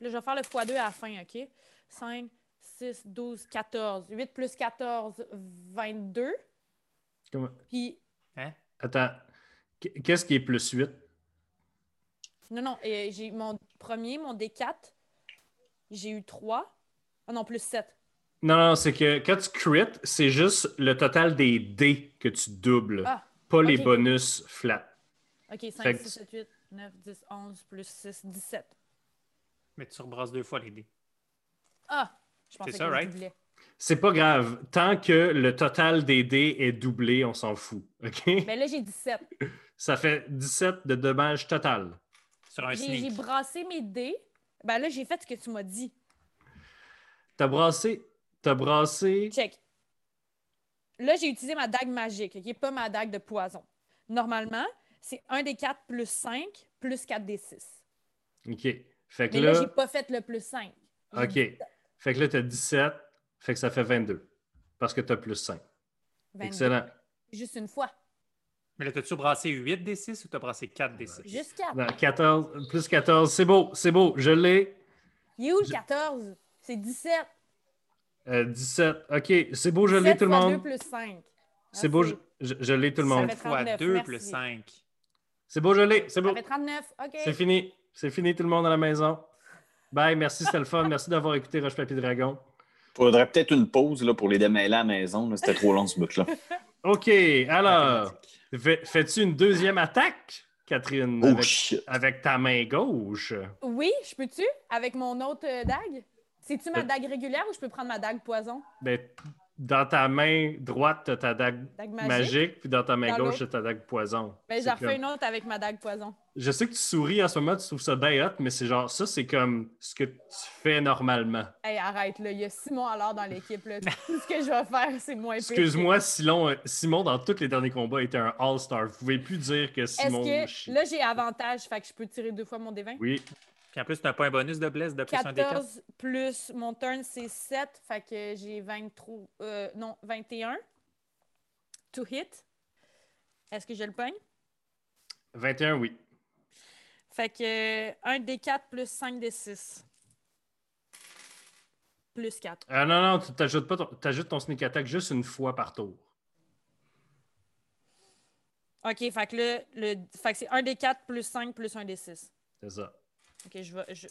[0.00, 1.48] Là, je vais faire le x2 à la fin, OK?
[1.88, 2.30] 5,
[2.60, 4.06] 6, 12, 14.
[4.08, 6.34] 8 plus 14, 22.
[7.32, 7.98] Comment- Puis,
[8.36, 8.52] Hein?
[8.80, 9.10] Attends.
[9.80, 10.90] Qu- Qu'est-ce qui est plus 8?
[12.50, 14.74] non, non, euh, j'ai mon premier, mon D4.
[15.90, 16.76] J'ai eu 3.
[17.26, 17.86] Ah non, plus 7.
[18.42, 22.50] Non, non, c'est que quand tu crit, c'est juste le total des dés que tu
[22.50, 24.86] doubles, Ah, pas les bonus flat.
[25.52, 28.66] OK, 5, Fait que- 6, 7, 8, 9, 10, 11, plus 6, 17.
[29.76, 30.86] Mais tu rebrasses deux fois les dés.
[31.88, 32.16] Ah!
[32.48, 33.32] Je pensais C'est ça, que je right?
[33.78, 34.60] C'est pas grave.
[34.70, 37.84] Tant que le total des dés est doublé, on s'en fout.
[38.04, 38.22] OK?
[38.46, 39.20] Ben là, j'ai 17.
[39.76, 41.98] Ça fait 17 de dommages total.
[42.50, 43.14] Sur un J'ai j'ai sneak.
[43.16, 44.16] brassé mes dés.
[44.64, 45.92] Ben là, j'ai fait ce que tu m'as dit.
[47.36, 48.02] T'as brassé.
[48.40, 49.30] T'as brassé.
[49.32, 49.60] Check.
[50.98, 52.54] Là, j'ai utilisé ma dague magique, OK?
[52.58, 53.62] Pas ma dague de poison.
[54.08, 54.64] Normalement,
[55.00, 56.46] c'est 1 des 4 plus 5
[56.80, 57.82] plus 4 des 6.
[58.48, 58.62] OK.
[59.08, 59.60] Fait que Mais là, là.
[59.60, 60.72] j'ai pas fait le plus 5.
[61.12, 61.58] J'ai OK.
[61.98, 62.92] Fait que là, t'as 17.
[63.40, 64.26] Fait que ça fait 22.
[64.78, 65.60] Parce que t'as plus 5.
[66.34, 66.46] 22.
[66.46, 66.86] Excellent.
[67.32, 67.90] Juste une fois.
[68.78, 71.22] Mais là, t'as-tu brassé 8 des 6 ou t'as brassé 4 des 6?
[71.24, 71.74] Juste 4.
[71.74, 73.32] Non, 14, plus 14.
[73.32, 74.12] C'est beau, c'est beau.
[74.16, 74.74] Je l'ai.
[75.38, 76.34] Il est où le 14?
[76.60, 77.12] C'est 17.
[78.28, 78.96] Euh, 17.
[79.10, 80.52] OK, c'est beau, je l'ai 17 tout le fois monde.
[80.54, 81.22] 2 plus 5.
[81.72, 83.30] C'est beau, je, je- je l'ai tout le Ça monde.
[83.30, 84.04] fait fois 39, 2 merci.
[84.04, 84.64] plus 5.
[85.48, 86.00] C'est beau, je l'ai.
[86.02, 86.34] C'est Ça beau.
[86.34, 86.84] fait 39.
[87.04, 87.10] OK.
[87.24, 87.72] C'est fini.
[87.92, 89.18] C'est fini, tout le monde à la maison.
[89.92, 90.86] Bye, merci, c'était le fun.
[90.88, 92.36] Merci d'avoir écouté Roche Papier Dragon.
[92.96, 95.30] Faudrait peut-être une pause là, pour les démêler à la maison.
[95.36, 96.24] C'était trop long ce bout-là.
[96.84, 97.08] OK,
[97.48, 98.14] alors,
[98.58, 103.34] fais- fais-tu une deuxième attaque, Catherine, Oh avec ta main gauche?
[103.62, 104.44] Oui, je peux-tu?
[104.70, 106.04] Avec mon autre euh, dague?
[106.40, 106.82] C'est-tu ma Euh.
[106.84, 108.62] dague régulière ou je peux prendre ma dague poison?
[108.80, 108.98] Ben,
[109.58, 112.60] dans ta main droite, tu as ta dague Dague magique, magique?
[112.60, 114.34] puis dans ta main Dans gauche, c'est ta dague poison.
[114.48, 116.14] Ben, j'en refais comme- une autre avec ma dague poison.
[116.36, 118.66] Je sais que tu souris en ce moment, tu trouves ça bien hot, mais c'est
[118.66, 120.12] genre, ça, c'est comme ce que tu
[120.62, 121.44] fais normalement.
[121.64, 122.30] Hey, arrête, là.
[122.30, 123.80] Il y a Simon alors dans l'équipe, là.
[123.80, 125.36] Tout ce que je vais faire, c'est moins.
[125.36, 128.88] Excuse-moi, Simon, euh, Simon, dans tous les derniers combats, était un All-Star.
[128.88, 132.06] Vous pouvez plus dire que Simon Est-ce que là, j'ai avantage, fait que je peux
[132.06, 132.98] tirer deux fois mon D20?
[133.00, 133.22] Oui,
[133.76, 135.50] Puis en plus, t'as pas un bonus de bless de plus un des 4.
[135.50, 137.68] 14 plus mon turn, c'est 7.
[137.86, 139.28] Fait que j'ai 23.
[139.42, 140.56] euh, non, 21.
[141.92, 142.42] To hit.
[143.50, 144.14] Est-ce que je le pogne?
[145.34, 145.94] 21, oui.
[147.10, 149.84] Fait que 1 des 4 plus 5 des 6.
[152.14, 152.66] plus 4.
[152.70, 155.74] Ah non, non, tu t'ajoutes pas ton, t'ajoutes ton sneak attack juste une fois par
[155.74, 155.94] tour.
[158.84, 161.84] OK, fait que là, le, fait que c'est 1 des 4 plus 5 plus 1
[161.84, 162.32] des 6.
[162.62, 162.90] C'est ça.
[163.46, 164.06] OK, je vais, je,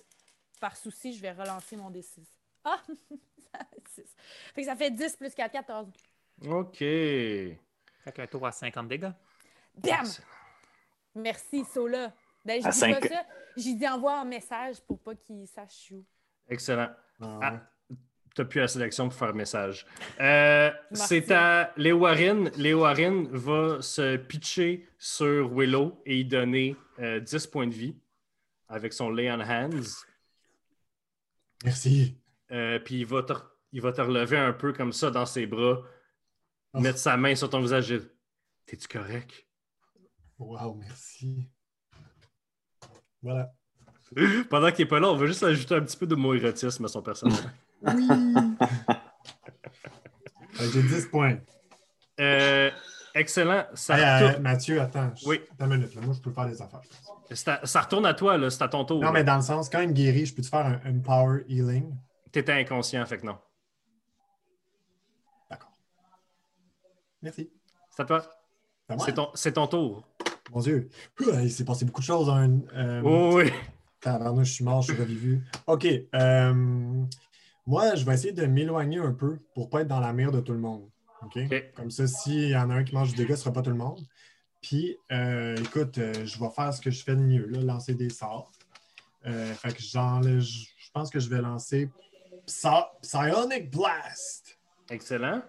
[0.60, 2.20] par souci, je vais relancer mon D6.
[2.64, 2.82] Ah!
[4.54, 5.88] Fait que ça fait 10 plus 4, 14.
[6.50, 6.78] OK.
[6.80, 7.58] Fait
[8.14, 9.12] qu'un tour à 50 dégâts.
[9.78, 10.06] Bam!
[11.16, 12.14] Merci, Sola.
[12.44, 13.26] Ben, je À dis cinq- pas ça.
[13.56, 16.04] J'ai dit envoie un message pour pas qu'il sache où.
[16.50, 16.90] Excellent.
[17.22, 17.62] Ah, Ah.
[18.36, 19.86] T'as plus assez d'action pour faire message.
[20.20, 22.50] Euh, c'est à Léo Warren.
[22.58, 27.96] Léo Warren va se pitcher sur Willow et y donner euh, 10 points de vie
[28.68, 30.06] avec son Lay on Hands.
[31.64, 32.18] Merci.
[32.52, 33.34] Euh, puis il va, te,
[33.72, 35.82] il va te relever un peu comme ça dans ses bras,
[36.76, 36.82] Oh.
[36.82, 38.10] mettre sa main sur ton visage et dire
[38.66, 39.48] T'es-tu correct?
[40.38, 41.48] Wow, merci.
[43.22, 43.54] Voilà.
[44.50, 46.88] Pendant qu'il n'est pas là, on va juste ajouter un petit peu de érotisme à
[46.90, 47.40] son personnage.
[47.82, 48.08] Oui!
[50.60, 51.38] J'ai 10 points.
[52.20, 52.72] Euh,
[53.16, 53.66] excellent.
[53.74, 55.12] Ça, Hey, euh, Mathieu, attends.
[55.26, 55.42] Oui.
[55.54, 55.96] Attends une minute.
[55.96, 56.02] là.
[56.02, 56.82] Moi, je peux faire des affaires.
[56.84, 57.18] je pense.
[57.32, 58.50] c'est à- ça retourne à toi, là.
[58.50, 59.02] C'est à ton tour.
[59.02, 61.00] Non, mais dans le sens, quand il me guérit, je peux te faire un, un
[61.00, 61.96] power healing?
[62.32, 63.38] T'étais inconscient, fait que non.
[65.50, 65.72] D'accord.
[67.22, 67.50] Merci.
[67.90, 68.26] C'est à toi.
[69.00, 70.08] C'est ton, ton tour.
[70.52, 70.90] Mon Dieu.
[71.42, 72.30] Il s'est passé beaucoup de choses.
[72.30, 72.60] Hein.
[72.76, 73.52] Euh, Oh, oui.
[74.00, 75.44] Tabarnouche, je suis mort, je suis revivu.
[75.66, 75.88] OK.
[76.14, 76.54] euh,
[77.66, 80.42] moi, je vais essayer de m'éloigner un peu pour pas être dans la merde de
[80.42, 80.88] tout le monde.
[81.76, 83.62] Comme ça, s'il y en a un qui mange du dégât, ce ne sera pas
[83.62, 84.06] tout le monde.
[84.62, 87.94] Puis, euh, écoute, euh, je vais faire ce que je fais de mieux, là, lancer
[87.94, 88.52] des sorts.
[89.26, 91.90] Euh, fait que je pense que je vais lancer
[92.48, 92.68] Psy-
[93.02, 94.58] Psionic Blast.
[94.90, 95.42] Excellent.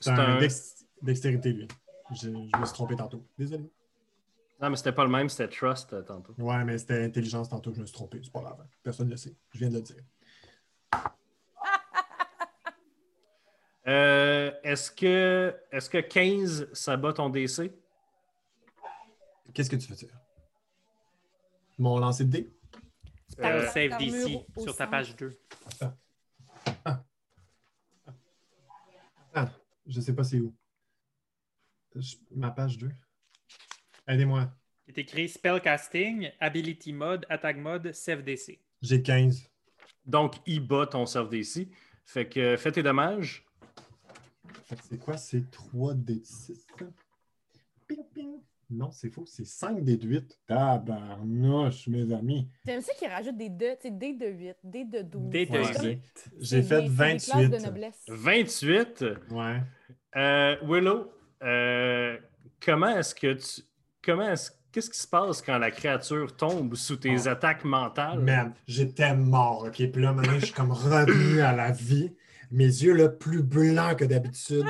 [0.00, 1.68] C'est un, un- dex- dextérité, lui.
[2.12, 3.24] Je, je me suis trompé tantôt.
[3.38, 3.64] Désolé.
[4.60, 6.34] Non, mais c'était pas le même, c'était Trust tantôt.
[6.38, 8.20] Ouais, mais c'était intelligence tantôt, je me suis trompé.
[8.22, 8.64] C'est pas grave.
[8.82, 9.34] Personne ne le sait.
[9.52, 9.96] Je viens de le dire.
[13.86, 17.72] Euh, est-ce que, est-ce que 15, ça bat ton DC?
[19.54, 20.10] Qu'est-ce que tu veux dire?
[21.78, 22.52] Mon lancer de dés?
[23.40, 25.38] Euh, Save DC sur ta page 2.
[29.34, 29.50] Ah,
[29.86, 30.54] je sais pas c'est où.
[31.94, 32.90] Je- ma page 2.
[34.08, 34.50] Aidez-moi.
[34.86, 38.60] Il est écrit Spellcasting, Ability Mode, Attack Mode, Save DC.
[38.82, 39.50] J'ai 15.
[40.04, 41.68] Donc, il bat ton serve DC.
[42.04, 43.45] Fait que fais tes dommages.
[44.88, 45.16] C'est quoi?
[45.16, 46.66] C'est 3 d 6.
[47.86, 48.30] Ping, ping.
[48.68, 49.24] Non, c'est faux.
[49.26, 50.40] C'est 5 d 8.
[50.46, 52.48] Tabarnouche, mes amis.
[52.66, 55.30] J'aime ça qu'ils rajoutent des 2, tu sais, des de 8, des de 12.
[55.30, 55.64] Des de Ouais.
[55.64, 56.30] C'est comme- 8.
[56.40, 57.48] J'ai c'est fait des- c'est des classes 28.
[57.60, 58.02] de noblesse.
[58.08, 59.04] 28.
[59.30, 59.62] Ouais.
[60.16, 61.12] Euh, Willow,
[61.44, 62.16] euh,
[62.64, 63.62] comment est-ce que tu.
[64.02, 64.50] Comment est-ce.
[64.72, 67.30] Qu'est-ce qui se passe quand la créature tombe sous tes Ah.
[67.30, 68.18] attaques mentales?
[68.18, 69.90] Man, j'étais mort, OK?
[69.90, 72.12] Puis là, maintenant, je suis comme revenu à la vie.
[72.50, 74.64] Mes yeux, là, plus blancs que d'habitude.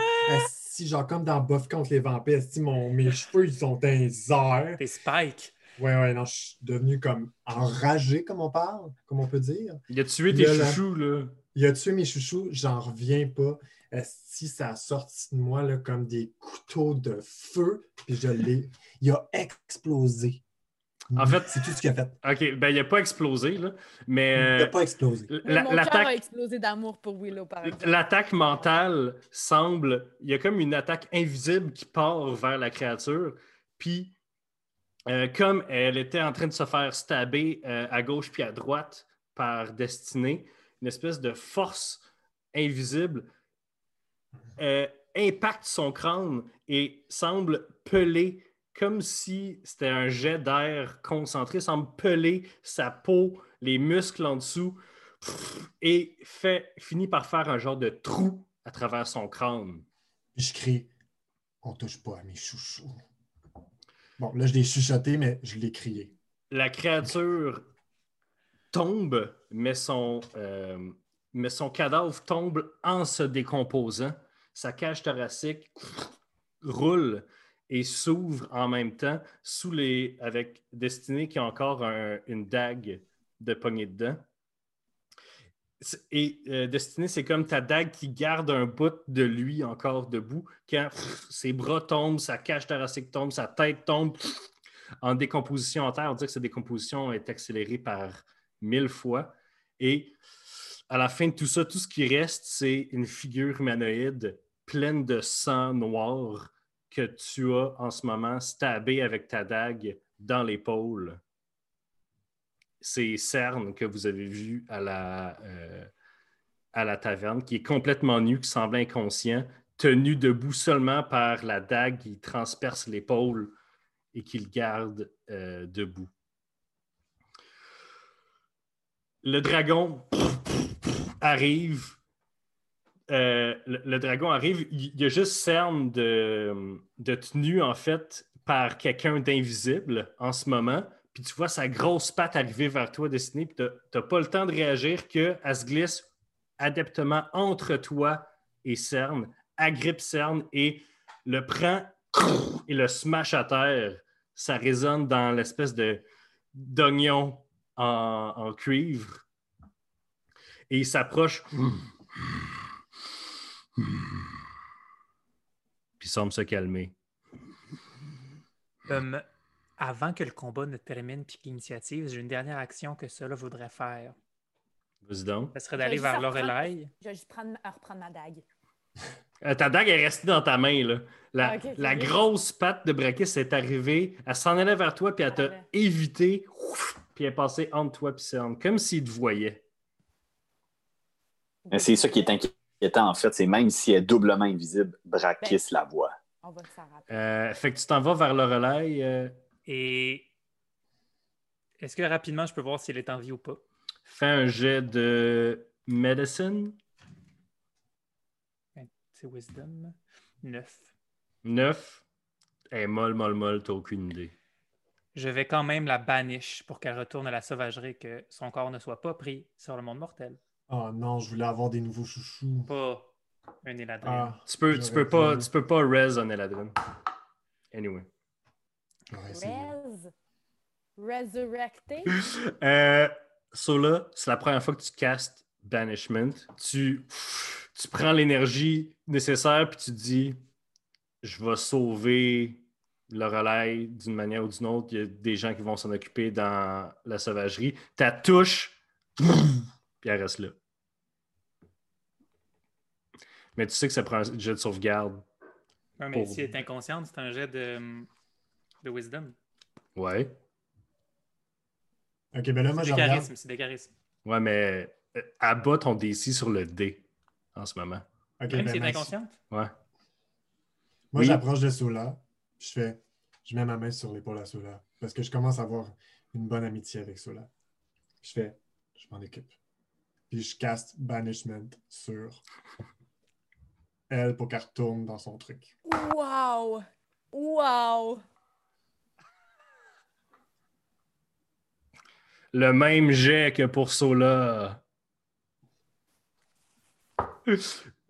[0.48, 4.30] Si genre comme dans Buff contre les vampires, esti, mon, mes cheveux, ils sont les
[4.30, 4.76] airs.
[4.78, 5.54] T'es Spike.
[5.78, 9.74] Ouais, ouais, non, je suis devenu comme enragé, comme on parle, comme on peut dire.
[9.88, 10.66] Il a tué tes là.
[10.66, 11.24] chouchous, là.
[11.54, 13.58] Il a tué mes chouchous, j'en reviens pas.
[14.04, 18.68] Si ça a sorti de moi là, comme des couteaux de feu, puis je l'ai.
[19.00, 20.42] Il a explosé.
[21.16, 22.10] En fait- c'est tout ce qu'il a fait.
[22.24, 23.72] OK, ben il n'a pas explosé, là.
[24.06, 25.26] Mais Il euh, n'a pas explosé.
[25.44, 26.16] Mais la- mon cœur a l'attaque.
[26.16, 27.88] explosé d'amour pour Willow, par exemple.
[27.88, 30.10] L'attaque mentale semble.
[30.20, 33.34] Il y a comme une attaque invisible qui part vers la créature.
[33.78, 34.12] Puis,
[35.08, 38.50] euh, comme elle était en train de se faire stabber euh, à gauche puis à
[38.50, 40.46] droite par Destinée,
[40.82, 42.00] une espèce de force
[42.54, 43.24] invisible
[44.60, 48.42] euh, impacte son crâne et semble peler
[48.78, 54.78] comme si c'était un jet d'air concentré, semble peler sa peau, les muscles en dessous
[55.80, 59.82] et fait, finit par faire un genre de trou à travers son crâne.
[60.36, 60.88] Je crie
[61.62, 62.94] On touche pas à mes chouchous.
[64.18, 66.14] Bon, là, je l'ai chuchoté, mais je l'ai crié.
[66.50, 67.62] La créature
[68.70, 70.90] tombe, mais son, euh,
[71.32, 74.14] mais son cadavre tombe en se décomposant.
[74.54, 75.70] Sa cage thoracique
[76.62, 77.26] roule
[77.68, 83.00] et s'ouvre en même temps sous les, avec Destiné qui a encore un- une dague
[83.40, 84.16] de poignée dedans.
[86.10, 90.44] Et euh, Destiné, c'est comme ta dague qui garde un bout de lui encore debout.
[90.68, 90.88] Quand
[91.28, 94.16] ses bras tombent, sa cage thoracique tombe, sa tête tombe
[95.02, 96.10] en décomposition en terre.
[96.10, 98.24] On dit que cette décomposition est accélérée par
[98.62, 99.34] mille fois.
[99.78, 100.14] Et
[100.88, 105.04] à la fin de tout ça, tout ce qui reste, c'est une figure humanoïde pleine
[105.04, 106.52] de sang noir
[106.96, 111.20] que tu as en ce moment stabé avec ta dague dans l'épaule.
[112.80, 115.84] Ces cernes que vous avez vues à la, euh,
[116.72, 121.60] à la taverne, qui est complètement nu, qui semble inconscient, tenu debout seulement par la
[121.60, 123.52] dague qui transperce l'épaule
[124.14, 126.08] et qui le garde euh, debout.
[129.22, 130.02] Le dragon
[131.20, 131.95] arrive.
[133.10, 134.66] Euh, le, dragon arrive.
[134.70, 140.84] Il y a juste cerne de, tenue, en fait, par quelqu'un d'invisible en ce moment.
[141.14, 143.64] Puis tu vois sa grosse patte arriver vers toi, destinée, puis tu
[143.94, 146.04] n'as pas le temps de réagir qu'elle se glisse
[146.58, 148.26] adeptement entre toi
[148.64, 150.82] et Cerne, agrippe Cerne et
[151.24, 151.82] le prend
[152.68, 153.96] et le smash à terre.
[154.34, 156.02] Ça résonne dans l'espèce de
[156.52, 157.38] d'oignon
[157.76, 159.26] en cuivre.
[160.70, 161.42] Et il s'approche.
[163.76, 163.84] Puis
[166.08, 166.92] il semble se calmer.
[169.78, 173.34] Avant que le combat ne termine puis que l'initiative, j'ai une dernière action que cela
[173.34, 174.14] voudrait faire.
[175.02, 175.50] Vas-y donc.
[175.54, 176.88] Ce serait d'aller vers Lorelai.
[177.02, 178.42] Je vais juste prendre, reprendre ma dague.
[179.44, 180.82] Euh, ta dague est restée dans ta main.
[180.82, 181.00] Là.
[181.34, 184.16] La, Ah, la grosse patte de Brakis est arrivée.
[184.24, 185.66] Elle s'en allait vers toi, puis elle t'a Parfait.
[185.74, 186.46] évité.
[186.70, 189.62] ouf, Puis elle est passée entre toi et Cerne, comme s'il te voyait.
[191.78, 192.54] C'est ça qui est inquiétant,
[192.96, 193.34] en fait.
[193.34, 196.12] C'est même si elle est doublement invisible, Brakis la voit.
[196.42, 196.62] On va.
[197.10, 199.02] Euh, fait que tu t'en vas vers le relais.
[199.02, 199.28] euh,
[199.66, 200.26] Et
[201.80, 203.56] est-ce que rapidement, je peux voir si elle est en vie ou pas?
[204.04, 206.72] fais un jet de medicine.
[209.12, 209.92] C'est Wisdom.
[210.42, 210.80] 9.
[211.44, 212.04] 9.
[212.70, 214.32] Elle est molle, molle, molle, t'as aucune idée.
[215.14, 218.70] Je vais quand même la banish pour qu'elle retourne à la sauvagerie, que son corps
[218.70, 220.36] ne soit pas pris sur le monde mortel.
[220.68, 222.64] Oh non, je voulais avoir des nouveaux chouchous.
[222.66, 223.02] Pas
[223.64, 224.34] un éladrin.
[224.34, 226.68] Ah, Tu peux, tu peux pas, tu peux pas res on Eladrin.
[227.72, 228.04] Anyway.
[229.30, 229.52] essayé.
[229.52, 230.10] Res.
[230.98, 232.02] Resurrecté.
[232.64, 233.08] Euh,
[233.52, 236.30] so là, c'est la première fois que tu castes Banishment.
[236.56, 237.06] Tu,
[237.74, 240.34] tu prends l'énergie nécessaire puis tu dis
[241.22, 242.62] Je vais sauver
[243.10, 244.88] le relais d'une manière ou d'une autre.
[244.92, 247.74] Il y a des gens qui vont s'en occuper dans la sauvagerie.
[247.96, 248.72] Ta touche,
[250.06, 250.48] puis elle reste là.
[253.56, 255.20] Mais tu sais que ça prend un jet de sauvegarde.
[255.98, 258.04] Ouais, mais pour- si elle est inconsciente, c'est un jet de,
[258.84, 259.32] de Wisdom.
[259.96, 260.30] Ouais.
[262.36, 263.92] Ok, ben là, moi, C'est je des charismes, c'est des charismes.
[264.26, 267.02] Ouais, mais euh, abat ton DC sur le dé
[267.56, 268.00] en ce moment.
[268.40, 269.30] Ok, Même ben, si elle est inconsciente?
[269.50, 269.66] Ouais.
[271.12, 271.24] Moi, Oui.
[271.24, 272.22] j'approche de Sola.
[272.58, 273.02] Je fais.
[273.44, 274.84] Je mets ma main sur l'épaule à Sola.
[275.00, 275.86] Parce que je commence à avoir
[276.34, 277.48] une bonne amitié avec Sola.
[278.22, 278.56] Je fais.
[278.94, 279.50] Je m'en occupe.
[280.28, 282.42] Puis je caste Banishment sur
[284.08, 285.78] elle pour qu'elle retourne dans son truc.
[286.14, 286.82] Wow!
[287.32, 288.20] Wow!
[292.52, 294.82] Le même jet que pour Sola.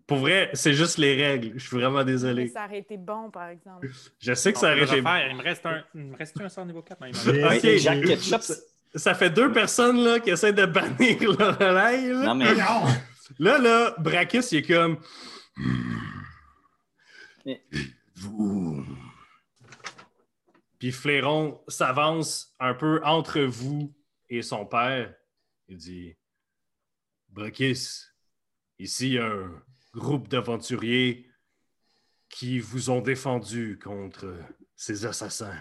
[0.07, 1.59] Pour vrai, c'est juste les règles.
[1.59, 2.47] Je suis vraiment Mais désolé.
[2.47, 3.89] ça aurait été bon, par exemple.
[4.19, 4.95] Je sais que On ça aurait été.
[5.01, 5.27] refaire.
[5.29, 7.11] Il me reste un, il me reste un sort niveau 4 même.
[7.13, 7.77] Ok.
[7.77, 8.41] Jack Ketchup.
[8.97, 12.13] Ça, fait deux personnes là, qui essaient de bannir le relais.
[12.13, 14.97] Là, Non, mais là, là, Brakis, il est comme.
[17.45, 17.63] Mais-
[18.15, 18.85] Vous.
[20.79, 23.93] Puis Flairon s'avance un peu entre vous
[24.29, 25.13] et son père.
[25.67, 26.15] Il dit
[27.29, 28.03] Brakis,
[28.79, 29.51] ici il y a un
[29.93, 31.29] groupe d'aventuriers
[32.29, 34.35] qui vous ont défendu contre
[34.75, 35.57] ces assassins.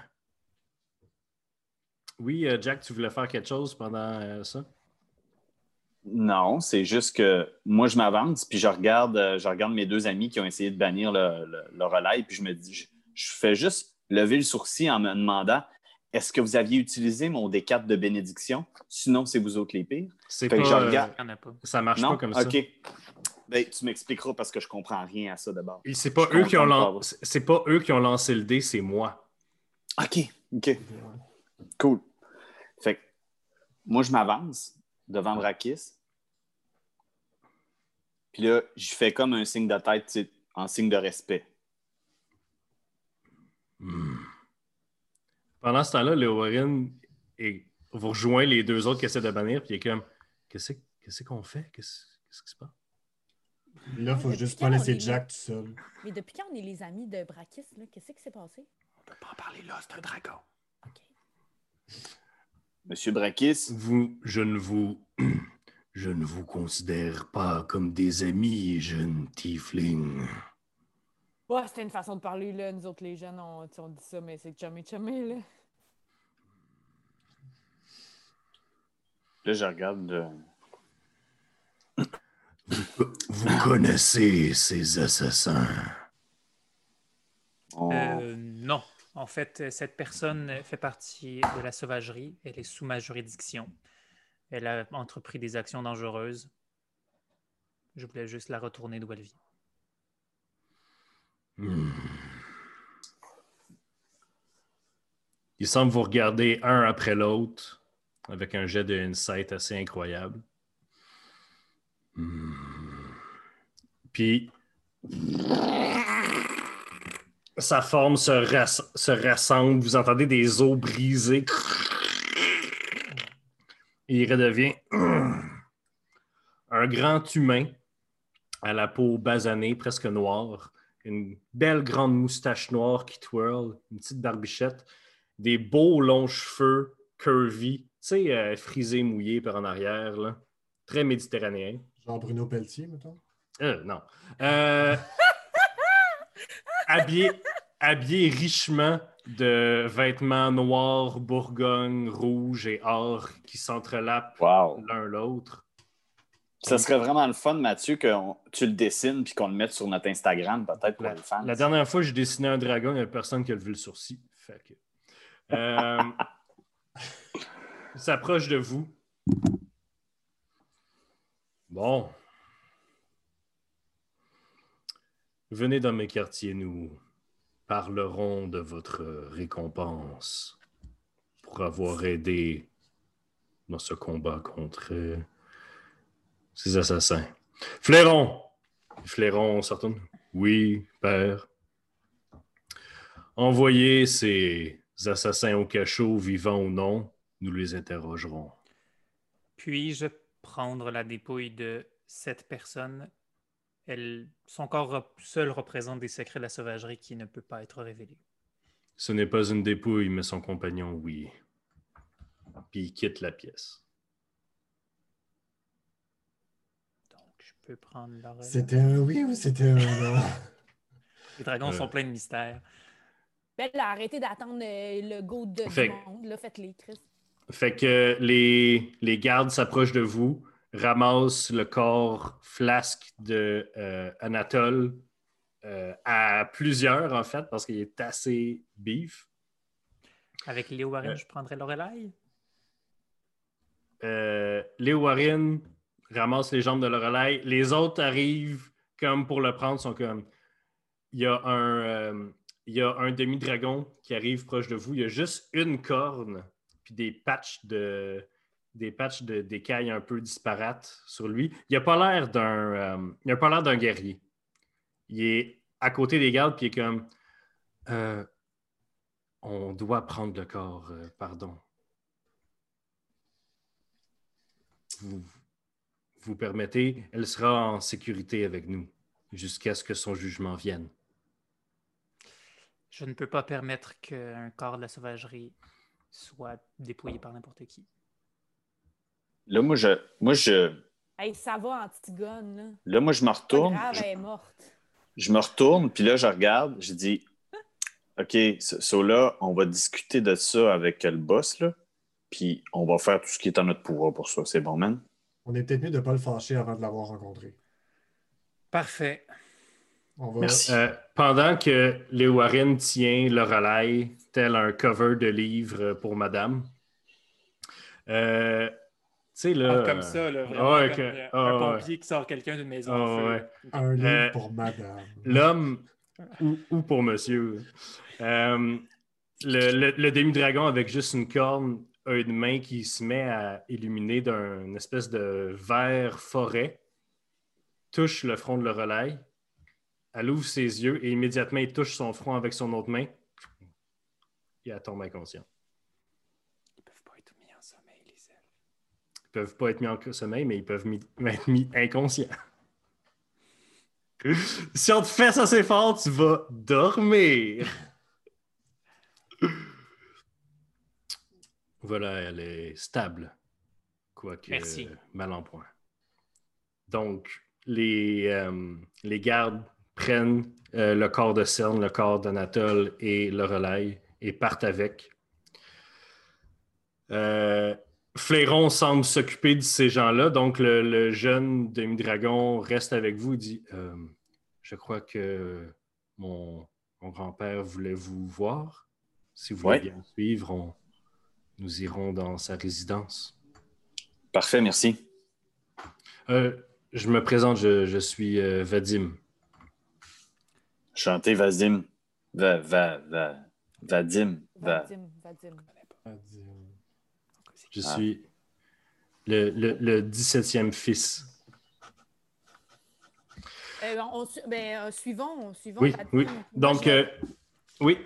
[2.18, 4.64] Oui, euh, Jack, tu voulais faire quelque chose pendant euh, ça?
[6.08, 10.06] non, c'est juste que moi, je m'avance, puis je regarde, euh, je regarde mes deux
[10.06, 12.86] amis qui ont essayé de bannir le, le- le relais, puis je me dis, je,
[13.14, 15.62] je fais juste lever le sourcil en me demandant
[16.12, 18.64] est-ce que vous aviez utilisé mon D4 de bénédiction?
[18.88, 20.10] Sinon, c'est vous autres les pires.
[20.28, 21.12] C'est Fait que pas, je regarde.
[21.16, 21.54] Pas.
[21.64, 22.10] ça marche non?
[22.10, 22.42] pas comme ça.
[22.42, 22.56] OK.
[23.48, 25.82] Ben, tu m'expliqueras parce que je comprends rien à ça d'abord.
[25.92, 27.40] C'est pas, eux qui ont lan- pas.
[27.46, 29.28] pas eux qui ont lancé le dé, c'est moi.
[30.00, 30.20] OK,
[30.54, 30.78] OK.
[31.78, 32.00] Cool.
[32.80, 33.00] Fait que
[33.84, 34.78] moi, je m'avance
[35.08, 35.92] devant Brakis.
[38.32, 41.46] Puis là, je fais comme un signe de tête, tu sais, en signe de respect.
[43.78, 44.16] Hmm.
[45.60, 46.92] Pendant ce temps-là, le Warren
[47.38, 50.02] et vous rejoint les deux autres qui essaient de bannir, puis il est comme
[50.48, 51.70] Qu'est-ce qu'est-ce qu'on fait?
[51.72, 52.68] Qu'est-ce qui se passe?
[53.98, 55.74] Là, il faut Depuis juste pas laisser Jack tout seul.
[56.04, 58.66] Mais depuis quand on est les amis de Brakis, là, qu'est-ce qui s'est passé?
[58.96, 60.38] On peut pas en parler là, c'est un dragon.
[62.86, 65.00] Monsieur Brakis, Vous, je ne vous.
[65.98, 70.26] Je ne vous considère pas comme des amis, jeune tiefling.
[71.48, 72.70] Ouais, c'était une façon de parler, là.
[72.70, 75.36] Nous autres, les jeunes, on, on dit ça, mais c'est chummy chummy, là.
[79.46, 80.12] là, je regarde.
[80.12, 82.04] euh,
[83.30, 85.66] Vous connaissez ces assassins?
[87.74, 88.25] On- Euh.
[89.26, 92.38] En fait, cette personne fait partie de la sauvagerie.
[92.44, 93.68] Elle est sous ma juridiction.
[94.52, 96.48] Elle a entrepris des actions dangereuses.
[97.96, 99.36] Je voulais juste la retourner d'où elle vit.
[101.56, 101.90] Hmm.
[105.58, 107.82] Il semble vous regarder un après l'autre
[108.28, 110.40] avec un jet de insight assez incroyable.
[112.14, 112.52] Hmm.
[114.12, 114.52] Puis
[117.58, 119.82] sa forme se, ras- se rassemble.
[119.82, 121.44] Vous entendez des os brisés.
[124.08, 124.74] Et il redevient
[126.70, 127.66] un grand humain
[128.62, 130.72] à la peau basanée, presque noire
[131.04, 134.84] une belle grande moustache noire qui twirl, une petite barbichette,
[135.38, 140.36] des beaux longs cheveux curvy, tu sais, euh, frisés, mouillés par en arrière, là.
[140.84, 141.78] très méditerranéen.
[142.04, 143.20] Genre Bruno Pelletier, mettons?
[143.62, 144.00] Euh, non.
[144.40, 144.96] Euh,
[146.86, 147.30] habillé,
[147.80, 154.84] habillé richement de vêtements noirs, bourgogne, rouge et or qui s'entrelapent Wow.
[154.88, 155.64] l'un l'autre.
[156.62, 159.72] Ça serait vraiment le fun, Mathieu, que on- tu le dessines puis qu'on le mette
[159.72, 161.42] sur notre Instagram, peut-être pour La, les fans.
[161.44, 163.74] la dernière fois j'ai dessiné un dragon, il n'y a personne qui a levé le
[163.76, 164.18] sourcil.
[164.36, 164.74] Fait que,
[165.54, 166.02] euh,
[167.94, 168.88] il s'approche de vous.
[171.68, 172.08] Bon.
[175.52, 176.90] Venez dans mes quartiers, nous
[177.68, 180.58] parlerons de votre récompense
[181.42, 182.68] pour avoir aidé
[183.68, 184.92] dans ce combat contre
[186.52, 187.28] ces assassins.
[187.80, 188.42] Flairon!
[189.04, 190.00] Flairon retourne.
[190.34, 191.48] Oui, père.
[193.36, 197.08] Envoyez ces assassins au cachot, vivants ou non,
[197.40, 198.50] nous les interrogerons.
[199.56, 200.06] Puis-je
[200.42, 203.08] prendre la dépouille de cette personne?
[203.86, 207.82] Elle, son corps seul représente des secrets de la sauvagerie qui ne peut pas être
[207.82, 208.18] révélés.
[208.96, 211.28] Ce n'est pas une dépouille, mais son compagnon, oui.
[212.70, 213.84] Puis il quitte la pièce.
[217.10, 218.42] Donc, je peux prendre leur...
[218.42, 220.20] C'était un oui ou c'était un non?
[221.38, 221.72] Les dragons Euh.
[221.72, 222.60] sont pleins de mystères.
[223.58, 226.24] Ben là, arrêtez d'attendre euh, le go de, Fait- du monde.
[226.26, 227.00] Là, faites-les, Chris.
[227.50, 230.42] Fait que les, les gardes s'approchent de vous,
[230.76, 234.94] ramassent le corps flasque de euh, Anatole
[235.64, 239.28] euh, à plusieurs, en fait, parce qu'il est assez bif.
[240.46, 241.16] Avec Léo Warren, Euh.
[241.16, 242.12] je prendrais Lorelai?
[244.78, 245.60] Léo Warren
[246.10, 247.40] ramasse les jambes de Lorelai.
[247.44, 248.70] Les autres arrivent
[249.00, 250.24] comme pour le prendre, sont comme.
[251.12, 252.32] Il y a un,
[252.66, 254.94] il y a un demi-dragon qui arrive proche de vous.
[254.94, 256.44] Il y a juste une corne,
[256.84, 258.24] puis des patchs de
[258.76, 261.52] des patchs de d'écailles un peu disparates sur lui.
[261.68, 264.20] Il n'a pas l'air d'un euh, il a pas l'air d'un guerrier.
[265.08, 267.08] Il est à côté des gardes, puis il est comme
[267.88, 268.24] Euh,
[269.42, 271.56] on doit prendre le corps, euh, pardon.
[275.00, 275.24] vous,
[276.20, 278.88] vous permettez, elle sera en sécurité avec nous
[279.32, 280.88] jusqu'à ce que son jugement vienne.
[282.90, 285.52] Je ne peux pas permettre qu'un corps de la sauvagerie
[286.10, 287.84] soit dépouillé par n'importe qui.
[289.46, 290.72] Là, moi, je, moi, je,
[291.18, 292.56] Hey, ça va, Antigone.
[292.56, 292.64] Là.
[292.84, 293.72] là, moi, je me retourne.
[293.74, 294.72] grave, je- elle est morte.
[295.16, 297.24] Je me retourne, puis là, je regarde, je dis
[298.20, 301.72] OK, so, so là, on va discuter de ça avec le boss, là,
[302.30, 304.44] puis on va faire tout ce qui est en notre pouvoir pour ça.
[304.44, 305.00] C'est bon, man?
[305.46, 307.54] On est peut-être mieux de ne pas le fâcher avant de l'avoir rencontré.
[308.70, 309.24] Parfait.
[310.18, 310.40] On va...
[310.40, 310.72] Merci.
[310.72, 316.64] Euh, pendant que Léo Warren tient le relais, tel un cover de livre pour madame,
[318.08, 318.68] euh,
[319.40, 319.82] sais, là.
[319.84, 320.94] comme ça, là, vraiment.
[320.94, 321.78] comme, ah, un ouais.
[321.78, 323.28] pompier qui sort quelqu'un d'une maison Ah, en feu.
[323.28, 323.50] ouais.
[323.72, 325.00] Un livre Euh, pour madame.
[325.24, 325.84] L'homme,
[326.40, 327.62] ou, ou pour monsieur,
[328.20, 328.78] euh,
[329.44, 333.64] le, le- le demi-dragon avec juste une corne a une main qui se met à
[333.68, 336.80] illuminer d'une espèce de vert forêt,
[337.90, 339.18] touche le front de le relais,
[340.14, 343.06] elle ouvre ses yeux et immédiatement il touche son front avec son autre main
[344.64, 345.46] et elle tombe inconsciente.
[346.78, 348.62] Ils peuvent pas être mis en sommeil, les elfes.
[349.24, 350.86] Ils peuvent pas être mis en sommeil, mais ils peuvent
[351.26, 352.24] être mis inconscients.
[354.74, 357.68] si on te fait ça assez fort, tu vas dormir.
[361.82, 363.36] voilà, elle est stable.
[364.14, 364.88] Quoique Merci.
[365.12, 365.66] mal en point.
[366.88, 367.28] Donc,
[367.66, 369.62] les, euh, les gardes
[369.94, 375.10] prennent euh, le corps de Cerne, le corps d'Anatole et le relais et partent avec.
[377.10, 377.76] Euh,
[378.16, 380.30] Flairon semble s'occuper de ces gens-là.
[380.30, 383.94] Donc, le, jeune demi-dragon reste avec vous et dit euh,
[384.62, 385.66] Je crois que
[386.18, 386.66] mon,
[387.02, 388.88] grand-père voulait vous voir.
[389.34, 390.74] Si vous voulez bien suivre,
[391.58, 393.38] nous irons dans sa résidence.
[394.32, 395.06] Parfait, merci.
[396.30, 396.56] Euh,
[396.92, 399.12] je me présente, je, suis euh, Vadim.
[400.94, 401.84] Chanté Vadim.
[402.34, 403.36] Va, va, va.
[403.82, 404.40] Vadim.
[404.58, 405.10] Vadim.
[405.22, 405.56] Vadim.
[407.76, 407.94] Je ah.
[407.94, 408.22] suis
[409.26, 411.24] le, le, 17e fils.
[413.82, 415.82] Euh, ben, suivons, suivons.
[415.82, 416.26] Oui, oui.
[416.54, 416.88] Donc,
[417.80, 417.98] oui.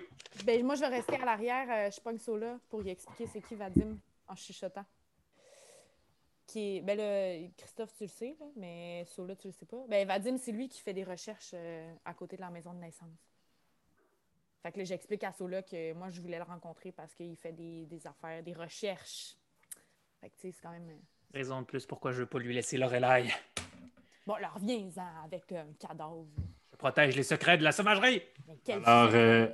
[0.45, 1.91] Ben, moi, je vais rester à l'arrière.
[1.91, 3.97] je pogne là pour lui expliquer c'est qui Vadim
[4.27, 4.85] en chuchotant
[6.51, 9.85] qui Ben là, Christophe, tu le sais, mais Sola, tu le sais pas.
[9.87, 12.79] Ben, Vadim, c'est lui qui fait des recherches euh, à côté de la maison de
[12.79, 13.31] naissance.
[14.61, 17.53] Fait que là, j'explique à Sola que moi, je voulais le rencontrer parce qu'il fait
[17.53, 19.37] des, affaires, des recherches.
[20.21, 20.89] Fait que, tu sais, c'est quand même.
[20.89, 23.29] Euh, Raison de plus pourquoi je veux pas lui laisser Lorelai.
[24.27, 26.25] Bon, alors reviens-en avec un cadavre.
[26.71, 28.21] Je protège les secrets de la sauvagerie.
[28.85, 29.47] Alors, euh,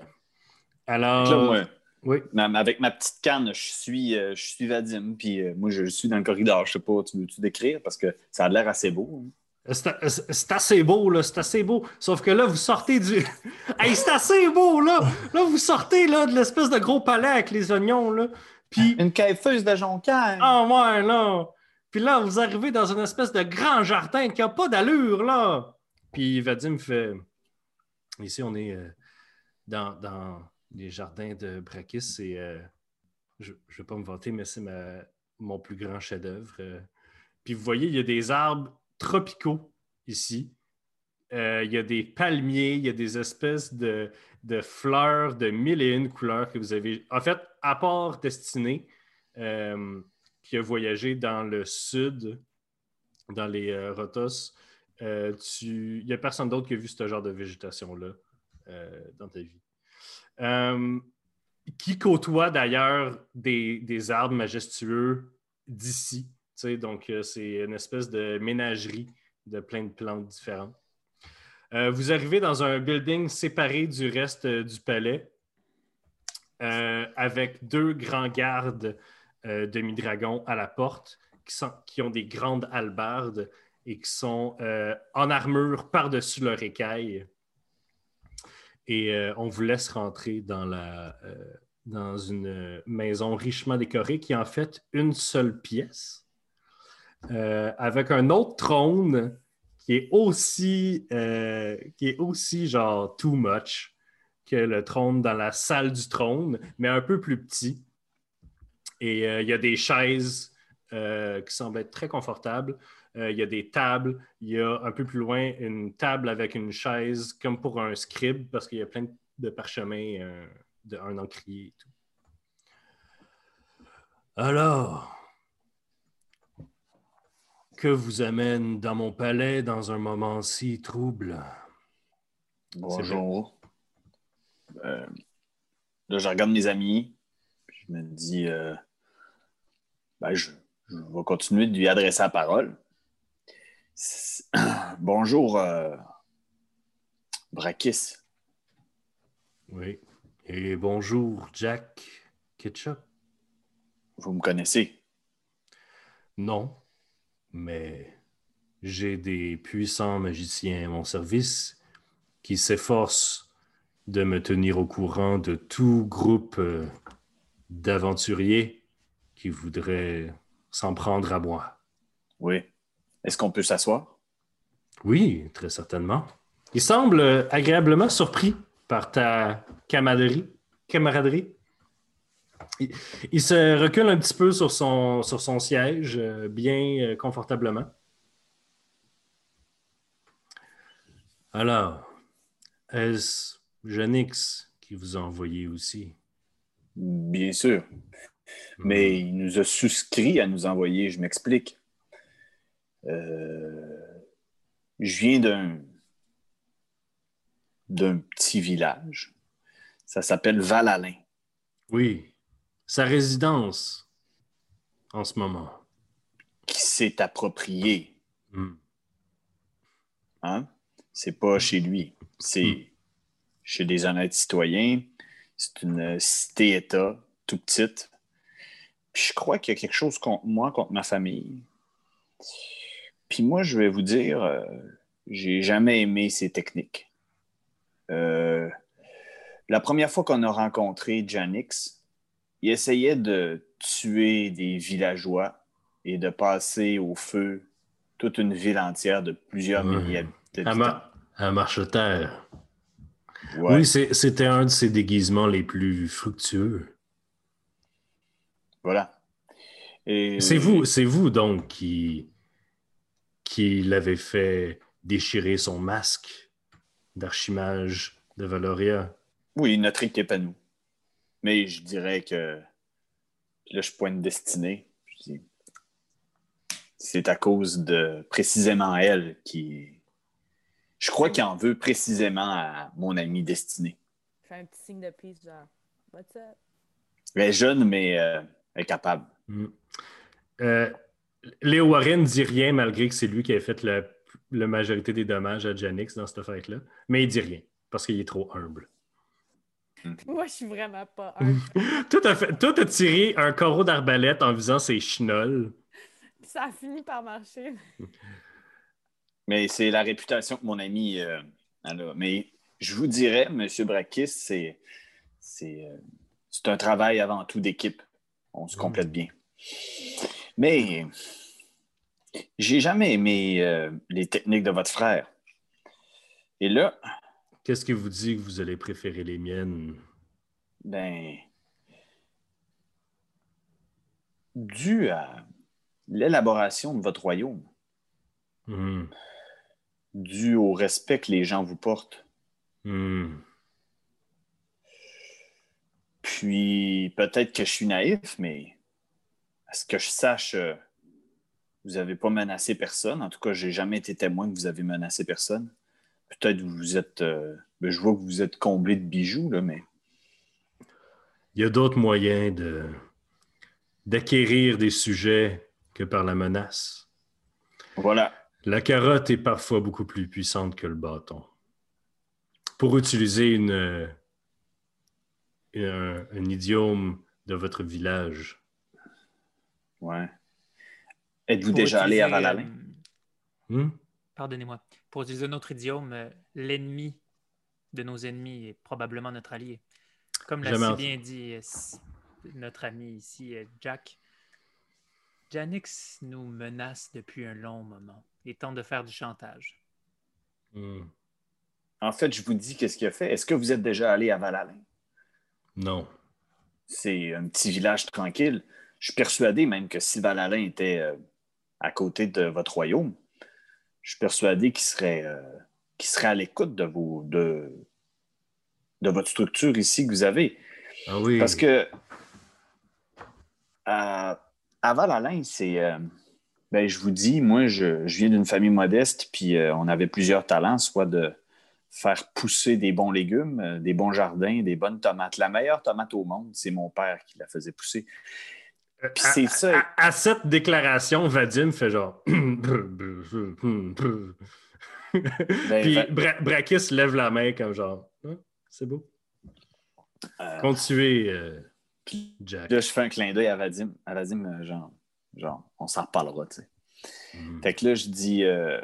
[0.86, 1.56] alors.
[2.04, 2.20] Oui.
[2.36, 6.08] avec ma petite canne, je suis, euh, je suis Vadim, puis euh, moi, je suis
[6.08, 6.66] dans le corridor.
[6.66, 7.82] Je sais pas, tu veux-tu décrire?
[7.84, 9.24] Parce que ça a l'air assez beau.
[9.26, 9.74] Hein.
[10.32, 11.86] C'est assez beau, là, c'est assez beau.
[12.00, 13.18] Sauf que là, vous sortez du.
[13.80, 15.02] hey, c'est assez beau, là!
[15.34, 18.28] Là, vous sortez là, de l'espèce de gros palais avec les oignons, là.
[18.70, 18.96] Puis...
[19.00, 20.38] Une cailleuse de joncaire.
[20.42, 21.48] Ah, ouais, là!
[21.92, 25.74] Puis là, vous arrivez dans une espèce de grand jardin qui n'a pas d'allure, là!
[26.12, 27.14] Puis Vadim fait.
[28.20, 28.90] Ici, on est euh,
[29.68, 30.42] dans, dans
[30.72, 32.38] les jardins de Brakis, c'est.
[32.38, 32.60] Euh,
[33.40, 34.64] je ne vais pas me vanter, mais c'est
[35.40, 36.56] mon plus grand chef-d'œuvre.
[36.60, 36.80] Euh.
[37.44, 39.72] Puis vous voyez, il y a des arbres tropicaux
[40.08, 40.52] ici.
[41.32, 44.12] Il y a des palmiers, il y a des espèces de,
[44.62, 47.06] fleurs de mille et une couleurs que vous avez.
[47.10, 48.88] En fait, à part Destinée,
[49.36, 52.42] qui a voyagé dans le sud,
[53.30, 54.54] dans les Rotos,
[55.02, 58.14] il n'y a personne d'autre qui a vu ce genre de végétation-là
[59.20, 59.62] dans ta vie.
[60.40, 61.00] Euh,
[61.78, 65.34] qui côtoie d'ailleurs des, arbres majestueux
[65.68, 66.28] d'ici?
[66.64, 69.08] Donc, euh, c'est une espèce de ménagerie
[69.46, 70.76] de plein de plantes différentes.
[71.74, 75.30] Euh, vous arrivez dans un building séparé du reste du palais
[76.60, 78.98] avec deux grands gardes
[79.44, 83.48] demi-dragons à la porte qui, sont, qui, ont des grandes halbardes
[83.86, 84.58] et qui sont
[85.14, 87.28] en armure par-dessus leur écaille.
[88.88, 91.36] Et euh, on vous laisse rentrer dans, la, euh,
[91.86, 96.26] dans une maison richement décorée qui est en fait une seule pièce,
[97.32, 99.38] euh, avec un autre trône
[99.88, 103.96] qui est aussi, qui est aussi genre too much
[104.46, 107.86] que le trône dans la salle du trône, mais un peu plus petit.
[109.00, 110.54] Et il y a des chaises
[110.92, 112.78] qui semblent être très confortables.
[113.18, 114.24] Euh, il y a des tables.
[114.42, 117.96] Il y a un peu plus loin une table avec une chaise comme pour un
[117.96, 119.08] scribe parce qu'il y a plein
[119.38, 120.48] de parchemins, euh,
[120.86, 121.90] de, un encrier et tout.
[124.36, 125.17] Alors,
[127.78, 131.40] que vous amène dans mon palais dans un moment si trouble?
[132.76, 133.56] Bonjour.
[134.84, 135.06] Euh,
[136.10, 137.16] là, je regarde mes amis.
[137.70, 138.48] Je me dis,
[140.20, 140.50] ben, je,
[140.90, 142.76] je, vais continuer de lui adresser la parole.
[145.00, 145.96] Bonjour, euh,
[147.54, 148.16] Brakis.
[149.70, 150.00] Oui.
[150.46, 152.02] Et bonjour, Jack
[152.58, 153.00] Ketchup.
[154.18, 155.04] Vous me connaissez?
[156.38, 156.74] Non,
[157.58, 158.14] mais
[158.84, 161.82] j'ai des puissants magiciens à mon service
[162.44, 163.50] qui s'efforcent
[164.08, 166.86] de me tenir au courant de tout groupe euh,
[167.70, 168.84] d'aventuriers
[169.36, 170.34] qui voudraient
[170.72, 171.78] s'en prendre à moi.
[172.40, 172.64] Oui.
[173.24, 174.18] Est-ce qu'on peut s'asseoir?
[175.04, 176.26] Oui, très certainement.
[176.74, 178.56] Il semble agréablement surpris
[178.88, 180.50] par ta camaraderie.
[180.88, 181.54] camaraderie.
[182.80, 187.86] Il, se recule un petit peu sur son, sur son siège, euh, bien euh, confortablement.
[191.54, 192.08] Alors,
[192.92, 196.16] est-ce Genix qui vous a envoyé aussi?
[196.96, 197.84] Bien sûr.
[198.80, 199.28] Mais hmm.
[199.28, 201.80] il nous a souscrit à nous envoyer, je m'explique.
[203.06, 204.22] Euh,
[205.00, 205.80] je viens d'un
[207.90, 209.34] d'un petit village.
[210.06, 211.14] Ça s'appelle Val-Alain.
[211.90, 212.34] Oui,
[212.88, 214.10] sa résidence
[215.14, 215.70] en ce moment.
[216.66, 218.16] Qui s'est approprié.
[218.52, 218.76] Hmm.
[220.42, 220.68] Hein?
[221.14, 222.14] C'est pas chez lui.
[222.40, 222.84] C'est hmm.
[223.64, 225.02] chez des honnêtes citoyens.
[225.56, 228.10] C'est une cité-État tout petite.
[229.14, 231.64] Puis je crois qu'il y a quelque chose contre moi, contre ma famille.
[233.30, 234.64] Puis moi, je vais vous dire, euh,
[235.28, 237.12] j'ai jamais aimé ces techniques.
[238.12, 238.70] Euh,
[239.70, 241.97] la première fois qu'on a rencontré Janix,
[242.68, 245.64] il essayait de tuer des villageois
[246.04, 247.64] et de passer au feu
[248.18, 251.00] toute une ville entière de plusieurs milliers d'habitants.
[251.38, 252.46] à Marcheterre.
[253.58, 253.76] Ouais.
[253.78, 256.94] Oui, c'était un de ses déguisements les plus fructueux.
[258.84, 259.12] Voilà.
[260.06, 262.28] Et- C'est vous, c'est vous donc qui,
[263.46, 266.52] qui l'avez fait déchirer son masque
[267.16, 269.16] d'archimage de Valoria?
[269.56, 270.54] Oui, notre équipe à nous.
[271.48, 272.60] Mais je dirais que
[273.72, 274.86] là, je pointe destinée.
[276.98, 279.94] C'est à cause de précisément elle qui.
[281.00, 283.96] Je crois qu'il en veut précisément à mon ami Destinée.
[284.44, 285.70] Fais un petit signe de peace, genre,
[286.12, 286.58] what's up?
[287.34, 288.42] Elle est jeune, mais euh,
[288.76, 289.26] elle est capable.
[289.48, 289.68] Hmm.
[290.60, 290.92] Euh,
[291.62, 294.02] Léo Warren dit rien malgré que c'est lui qui a fait la,
[294.52, 296.80] la majorité des dommages à Janix dans cette fête-là.
[297.08, 298.90] Mais il dit rien parce qu'il est trop humble.
[300.28, 301.54] Moi, je suis vraiment pas un.
[302.10, 305.74] Toi, t'as fait- toi, t'as tiré un carreau d'arbalète en visant ses chenolles.
[306.40, 307.74] Puis ça a fini par marcher.
[309.48, 311.42] Mais c'est la réputation que mon ami euh,
[311.86, 312.14] elle a.
[312.16, 312.48] Mais
[312.80, 313.68] je vous dirais, M.
[313.86, 314.80] Brakis, c'est,
[315.40, 315.98] c'est, euh,
[316.50, 318.02] c'est un travail avant tout d'équipe.
[318.54, 319.28] On se complète bien.
[320.58, 321.06] Mais
[322.60, 325.32] j'ai jamais aimé euh, les techniques de votre frère.
[326.60, 327.00] Et là,
[327.68, 329.98] Qu'est-ce qui vous dit que vous allez préférer les miennes?
[330.86, 331.36] ben,
[334.56, 335.46] dû à
[336.08, 337.62] l'élaboration de votre royaume,
[338.68, 339.08] Hmm.
[340.14, 342.26] dû au respect que les gens vous portent,
[342.86, 343.40] Hmm.
[346.22, 348.78] Puis peut-être que je suis naïf, mais
[349.68, 350.74] à ce que je sache, euh,
[351.84, 353.22] vous n'avez pas menacé personne.
[353.22, 355.70] En tout cas, j'ai jamais été témoin que vous avez menacé personne.
[356.30, 357.22] Peut-être que vous êtes.
[357.22, 359.84] euh, ben, je vois que vous êtes comblé de bijoux, là, mais
[361.56, 362.86] Il y a d'autres moyens de
[364.06, 367.10] d'acquérir des sujets que par la menace.
[367.96, 368.34] voilà.
[368.66, 371.44] La carotte est parfois beaucoup plus puissante que le bâton.
[372.78, 374.08] Pour utiliser une, euh,
[375.76, 378.62] un, un idiome de votre village,
[380.02, 380.30] Ouais.
[381.48, 382.66] Êtes-vous déjà allé à Valalin?
[383.72, 383.90] euh, Hmm?
[384.36, 384.80] Pardonnez-moi.
[385.12, 387.18] Pour utiliser un autre idiome, euh, l'ennemi
[387.94, 389.82] de nos ennemis est probablement notre allié.
[390.48, 391.62] Comme l'a si bien dit euh,
[392.54, 394.20] notre ami ici, euh, Jack,
[395.50, 399.82] Janix nous menace depuis un long moment et tente de faire du chantage.
[400.74, 401.06] Hmm.
[402.02, 403.32] En fait, je vous dis qu'est-ce qu'il a fait.
[403.32, 404.78] Est-ce que vous êtes déjà allé à Valalin?
[405.76, 406.08] Non.
[406.86, 408.64] C'est un petit village tranquille.
[409.00, 411.04] Je suis persuadé même que si Valalin était
[411.80, 413.16] à côté de votre royaume,
[414.08, 415.42] je suis persuadé qu'il serait, euh,
[416.00, 417.70] serait à l'écoute de, vos, de,
[419.02, 420.58] de votre structure ici que vous avez.
[421.08, 421.38] Ah oui.
[421.38, 421.86] Parce que
[423.84, 424.40] à,
[424.82, 425.80] à Val-Alain, c'est.
[425.80, 426.00] euh,
[426.72, 430.08] ben, je vous dis, moi, je, je viens d'une famille modeste, puis euh, on avait
[430.08, 431.34] plusieurs talents, soit de
[431.92, 435.36] faire pousser des bons légumes, euh, des bons jardins, des bonnes tomates.
[435.36, 438.06] La meilleure tomate au monde, c'est mon père qui la faisait pousser.
[439.04, 439.80] Euh, Puis c'est à, ça.
[439.80, 442.24] à- à cette déclaration, Vadim fait genre.
[442.26, 442.36] Puis
[445.70, 448.10] Ben, Bra- Brakis lève la main comme genre.
[448.26, 448.30] Ah,
[448.70, 449.10] c'est beau.
[450.42, 451.62] euh, Continuez, euh,
[452.42, 452.72] Jack.
[452.72, 453.94] là, je fais un clin d'œil à Vadim.
[454.06, 454.92] À Vadim, genre,
[455.36, 456.70] genre on s'en reparlera, tu sais.
[457.36, 457.62] Hmm.
[457.62, 458.44] Fait que là, je dis.
[458.44, 458.82] euh,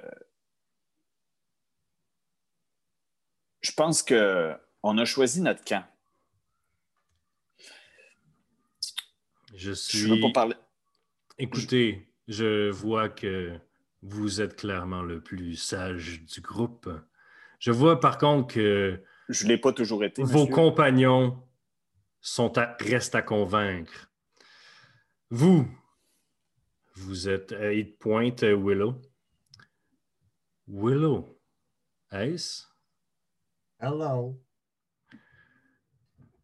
[3.62, 4.54] je pense que
[4.84, 5.84] on a choisi notre camp.
[9.54, 9.76] Je Je veux
[10.16, 10.22] suis.
[10.22, 10.56] pas parler.
[11.38, 13.58] Écoutez, je vois que
[14.02, 16.90] vous êtes clairement le plus sage du groupe.
[17.60, 20.24] Je vois par contre que Je l'ai pas toujours été.
[20.24, 20.54] vos monsieur.
[20.54, 21.42] compagnons
[22.22, 24.12] sont à- restent à convaincre.
[25.30, 25.68] Vous,
[26.96, 29.02] vous êtes à Eight Point, euh, Willow.
[30.68, 31.40] Willow,
[32.12, 32.64] est-ce?
[33.80, 34.40] Hello.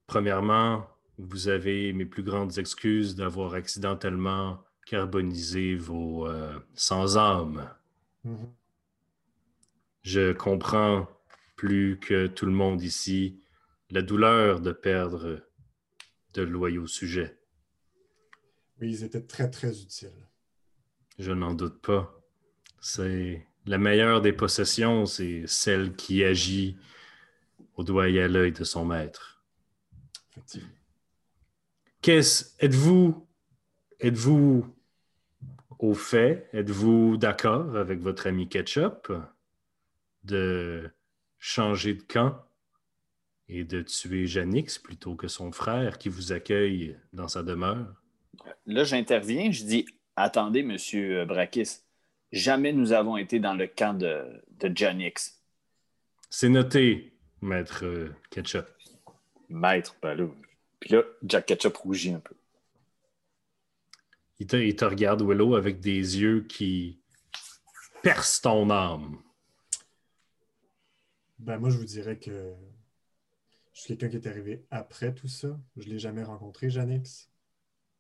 [0.08, 0.88] Premièrement,
[1.20, 7.70] vous avez mes plus grandes excuses d'avoir accidentellement carbonisé vos euh, sans-âmes.
[8.24, 8.50] Mhm.
[10.02, 11.08] Je comprends
[11.58, 13.38] plus que tout le monde ici
[13.92, 15.42] la douleur de perdre
[16.34, 17.38] de loyaux sujets.
[18.80, 20.28] Oui, ils étaient très, très utiles.
[21.18, 22.16] Je n'en doute pas.
[22.80, 26.78] C'est la meilleure des possessions, c'est celle qui agit
[27.76, 29.44] au doigt et à l'œil de son maître.
[30.32, 30.79] Effectivement.
[32.02, 33.28] Qu'est-ce êtes-vous
[34.00, 34.66] êtes-vous
[35.80, 39.12] au fait, êtes-vous d'accord avec votre ami Ketchup
[40.24, 40.90] de
[41.38, 42.46] changer de camp
[43.48, 47.88] et de tuer Janix plutôt que son frère qui vous accueille dans sa demeure?
[48.66, 49.86] Là, j'interviens, je dis
[50.16, 51.80] Attendez, monsieur Brakis,
[52.34, 55.42] jamais nous avons été dans le camp de, de Janix.
[56.30, 57.86] C'est noté, maître
[58.30, 58.66] Ketchup.
[59.48, 60.28] Maître, là.
[60.80, 62.36] Puis là, Jack Ketchup rougit un peu.
[64.40, 67.02] Il te, il te regarde, Willow, avec des yeux qui
[68.02, 69.22] percent ton âme.
[71.40, 72.54] Ben, moi, je vous dirais que
[73.74, 75.60] je suis quelqu'un qui est arrivé après tout ça.
[75.78, 77.30] Je ne l'ai jamais rencontré, Janix.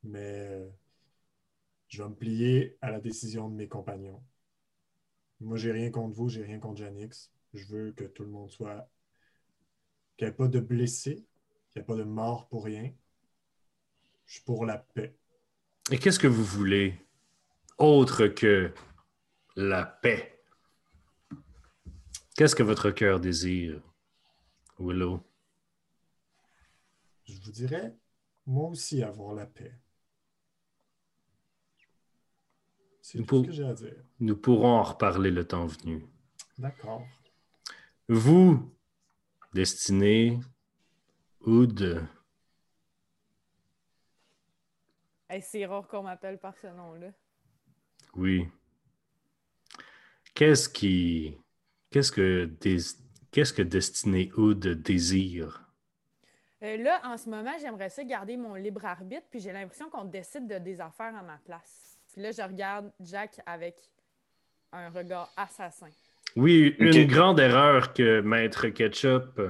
[0.04, 0.70] Mais euh,
[1.90, 4.24] je vais me plier à la décision de mes compagnons.
[5.42, 7.32] Moi, j'ai rien contre vous, j'ai rien contre Janix.
[7.54, 8.90] Je veux que tout le monde soit.
[10.18, 11.26] qu'il n'y ait pas de blessés,
[11.80, 12.92] n'y pas de mort pour rien.
[14.26, 15.16] Je suis pour la paix.
[15.92, 16.96] Et qu'est-ce que vous voulez
[17.78, 18.74] autre que
[19.56, 20.44] la paix?
[22.36, 23.82] Qu'est-ce que votre cœur désire,
[24.78, 25.22] Willow?
[27.26, 27.96] Je vous dirais,
[28.46, 29.74] moi aussi, avoir la paix.
[33.02, 34.04] C'est ce que j'ai à dire.
[34.20, 36.06] Nous pourrons en reparler le temps venu.
[36.60, 37.04] D'accord.
[38.08, 38.72] Vous,
[39.54, 40.40] Destinée,
[41.46, 42.08] Oud,
[45.32, 47.12] Hey, c'est rare qu'on m'appelle par ce nom-là.
[48.16, 48.48] oui.
[50.34, 51.38] Qu'est-ce qui.
[51.92, 52.78] Qu'est-ce que, Des-
[53.32, 55.66] qu'est-ce que Destinée Oud désire?
[56.64, 60.06] Euh, là, en ce moment, j'aimerais ça garder mon libre arbitre, puis j'ai l'impression qu'on
[60.06, 62.00] décide de des affaires à ma place.
[62.12, 63.76] Puis là, je regarde Jack avec
[64.72, 65.90] un regard assassin.
[66.36, 69.42] Oui, une grande erreur que Maître Ketchup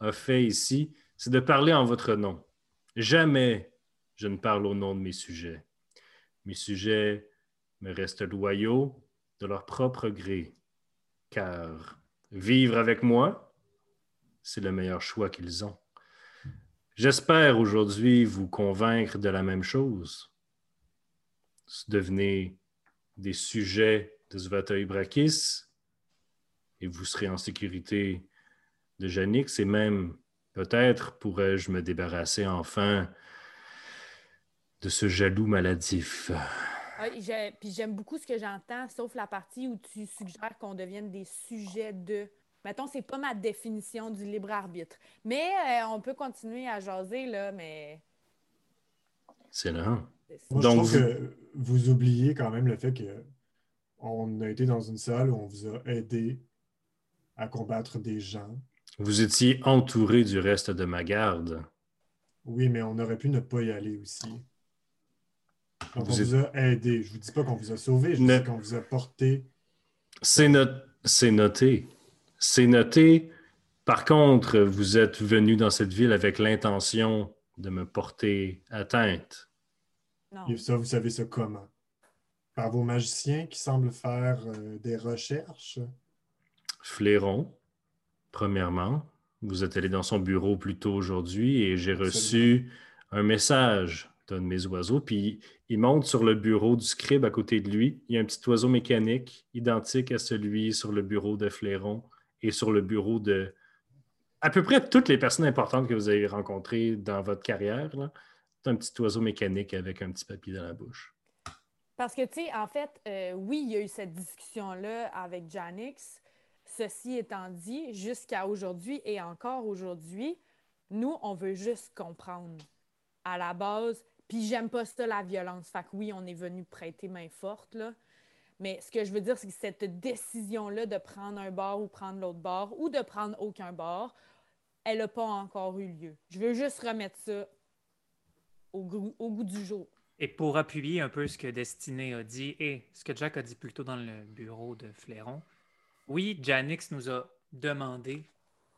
[0.00, 2.44] a fait ici, c'est de parler en votre nom.
[2.94, 3.72] Jamais
[4.16, 5.64] je ne parle au nom de mes sujets.
[6.44, 7.28] Mes sujets
[7.80, 9.02] me restent loyaux
[9.40, 10.56] de leur propre gré,
[11.30, 12.00] car
[12.32, 13.54] vivre avec moi,
[14.42, 15.76] c'est le meilleur choix qu'ils ont.
[16.94, 20.32] J'espère aujourd'hui vous convaincre de la même chose.
[21.88, 22.56] Devenez
[23.16, 25.64] des sujets de Svatoi Brakis,
[26.80, 28.26] et vous serez en sécurité
[28.98, 30.16] de Janix et même
[30.56, 33.10] peut-être pourrais-je me débarrasser enfin
[34.80, 36.30] de ce jaloux maladif.
[36.98, 37.08] Ah,
[37.60, 41.26] puis j'aime beaucoup ce que j'entends, sauf la partie où tu suggères qu'on devienne des
[41.26, 42.26] sujets de.
[42.64, 44.96] Mettons, c'est pas ma définition du libre arbitre.
[45.26, 48.00] Mais euh, on peut continuer à jaser, là, mais.
[49.50, 50.02] C'est là.
[50.50, 53.24] Moi, Donc, je trouve vous- que vous oubliez quand même le fait que
[53.98, 56.40] on a été dans une salle où on vous a aidé
[57.36, 58.58] à combattre des gens.
[58.98, 61.62] Vous étiez entouré du reste de ma garde.
[62.44, 64.28] Oui, mais on aurait pu ne pas y aller aussi.
[65.94, 67.02] Donc, Vous on vous a aidé.
[67.02, 69.44] Je vous dis pas qu'on vous a sauvé, je Ne- dis qu'on vous a porté.
[70.22, 70.64] C'est no-
[71.04, 71.88] c'est noté.
[72.38, 73.30] C'est noté.
[73.84, 79.50] Par contre, vous êtes venu dans cette ville avec l'intention de me porter atteinte.
[80.32, 80.46] Non.
[80.48, 81.68] Et ça, vous savez ça comment?
[82.54, 85.78] Par vos magiciens qui semblent faire euh, des recherches?
[86.82, 87.55] Flairon,
[88.32, 89.04] premièrement.
[89.42, 92.70] Vous êtes allé dans son bureau plus tôt aujourd'hui et j'ai reçu
[93.12, 95.00] un message d'un de mes oiseaux.
[95.00, 98.00] Puis il monte sur le bureau du scribe à côté de lui.
[98.08, 102.02] Il y a un petit oiseau mécanique identique à celui sur le bureau de Flairon
[102.42, 103.54] et sur le bureau de
[104.40, 107.96] à peu près toutes les personnes importantes que vous avez rencontrées dans votre carrière.
[107.96, 108.12] là.
[108.62, 111.14] C'est un petit oiseau mécanique avec un petit papier dans la bouche.
[111.96, 115.50] Parce que, tu sais, en fait, euh, oui, il y a eu cette discussion-là avec
[115.50, 116.20] Janix.
[116.66, 120.36] Ceci étant dit, jusqu'à aujourd'hui et encore aujourd'hui,
[120.90, 122.62] nous, on veut juste comprendre
[123.24, 124.04] à la base.
[124.28, 125.68] Puis j'aime pas ça, la violence.
[125.68, 127.94] Fait que oui, on est venu prêter main forte, là.
[128.58, 131.88] Mais ce que je veux dire, c'est que cette décision-là de prendre un bord ou
[131.88, 134.14] prendre l'autre bord ou de prendre aucun bord,
[134.84, 136.16] elle n'a pas encore eu lieu.
[136.30, 137.46] Je veux juste remettre ça
[138.72, 139.86] au goût, du jour.
[140.18, 143.42] Et pour appuyer un peu ce que Destiné a dit et ce que Jack a
[143.42, 145.42] dit plus tôt dans le bureau de Flairon,
[146.08, 148.30] oui, Janix nous a demandé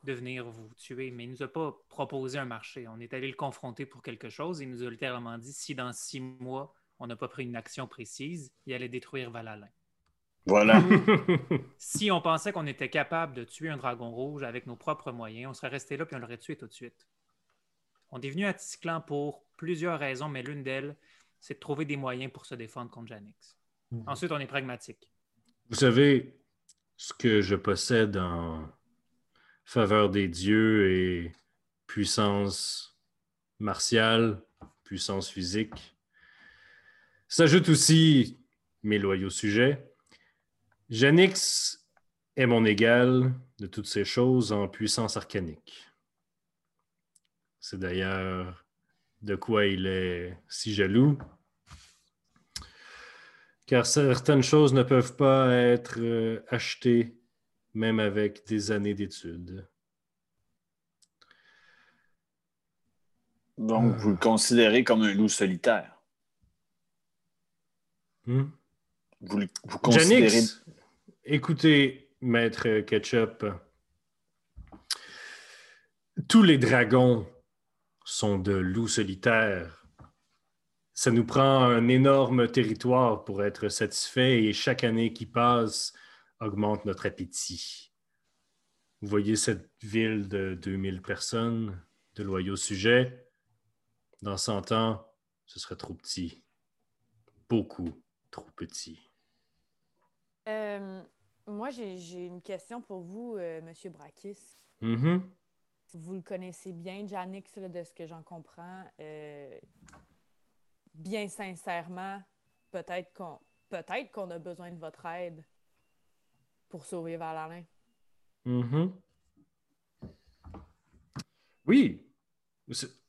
[0.04, 2.86] de venir vous tuer, mais il ne nous a pas proposé un marché.
[2.88, 5.74] On est allé le confronter pour quelque chose et il nous a littéralement dit si
[5.74, 9.68] dans six mois, on n'a pas pris une action précise, il allait détruire Valalin.
[10.46, 10.82] Voilà.
[11.78, 15.50] Si on pensait qu'on était capable de tuer un dragon rouge avec nos propres moyens,
[15.50, 17.06] on serait resté là puis on l'aurait tué tout de suite.
[18.10, 20.96] On est venu à Tisclan pour plusieurs raisons, mais l'une d'elles,
[21.40, 23.56] c'est de trouver des moyens pour se défendre contre Janix.
[23.90, 24.04] Mhm.
[24.06, 25.10] Ensuite, on est pragmatique.
[25.68, 26.38] Vous savez,
[26.98, 28.70] ce que je possède en
[29.64, 31.32] faveur des dieux et
[31.86, 32.98] puissance
[33.58, 34.42] martiale,
[34.84, 35.96] puissance physique,
[37.30, 38.40] S'ajoute aussi
[38.82, 39.92] mes loyaux sujets.
[40.88, 41.86] Janix
[42.36, 45.86] est mon égal de toutes ces choses en puissance arcanique.
[47.60, 48.64] C'est d'ailleurs
[49.20, 51.18] de quoi il est si jaloux,
[53.68, 57.14] car certaines choses ne peuvent pas être euh, achetées
[57.74, 59.68] même avec des années d'études.
[63.58, 66.00] Donc, vous le considérez comme un loup solitaire.
[68.24, 68.44] Hmm?
[69.20, 70.28] Vous, le- vous considérez.
[70.30, 70.64] Janix,
[71.24, 73.44] écoutez, maître Ketchup,
[76.26, 77.28] tous les dragons
[78.04, 79.77] sont de loups solitaires.
[80.98, 85.92] Ça nous prend un énorme territoire pour être satisfait et chaque année qui passe
[86.40, 87.92] augmente notre appétit.
[89.00, 91.80] Vous voyez cette ville de 2000 personnes,
[92.16, 93.30] de loyaux sujets.
[94.22, 95.06] Dans 100 ans,
[95.46, 96.42] ce serait trop petit.
[97.48, 97.94] Beaucoup
[98.32, 98.98] trop petit.
[100.48, 101.00] Euh,
[101.46, 104.58] moi, j'ai une question pour vous, euh, Monsieur Brakis.
[104.80, 105.22] Mhm.
[105.94, 108.82] Vous le connaissez bien, Janix, de ce que j'en comprends.
[108.98, 109.60] Euh,
[110.98, 112.22] bien sincèrement,
[112.70, 113.38] peut-être qu'on
[113.70, 115.44] peut-être qu'on a besoin de votre aide
[116.68, 117.64] pour sauver Valentin.
[118.44, 118.92] Mhm.
[121.66, 122.02] Oui.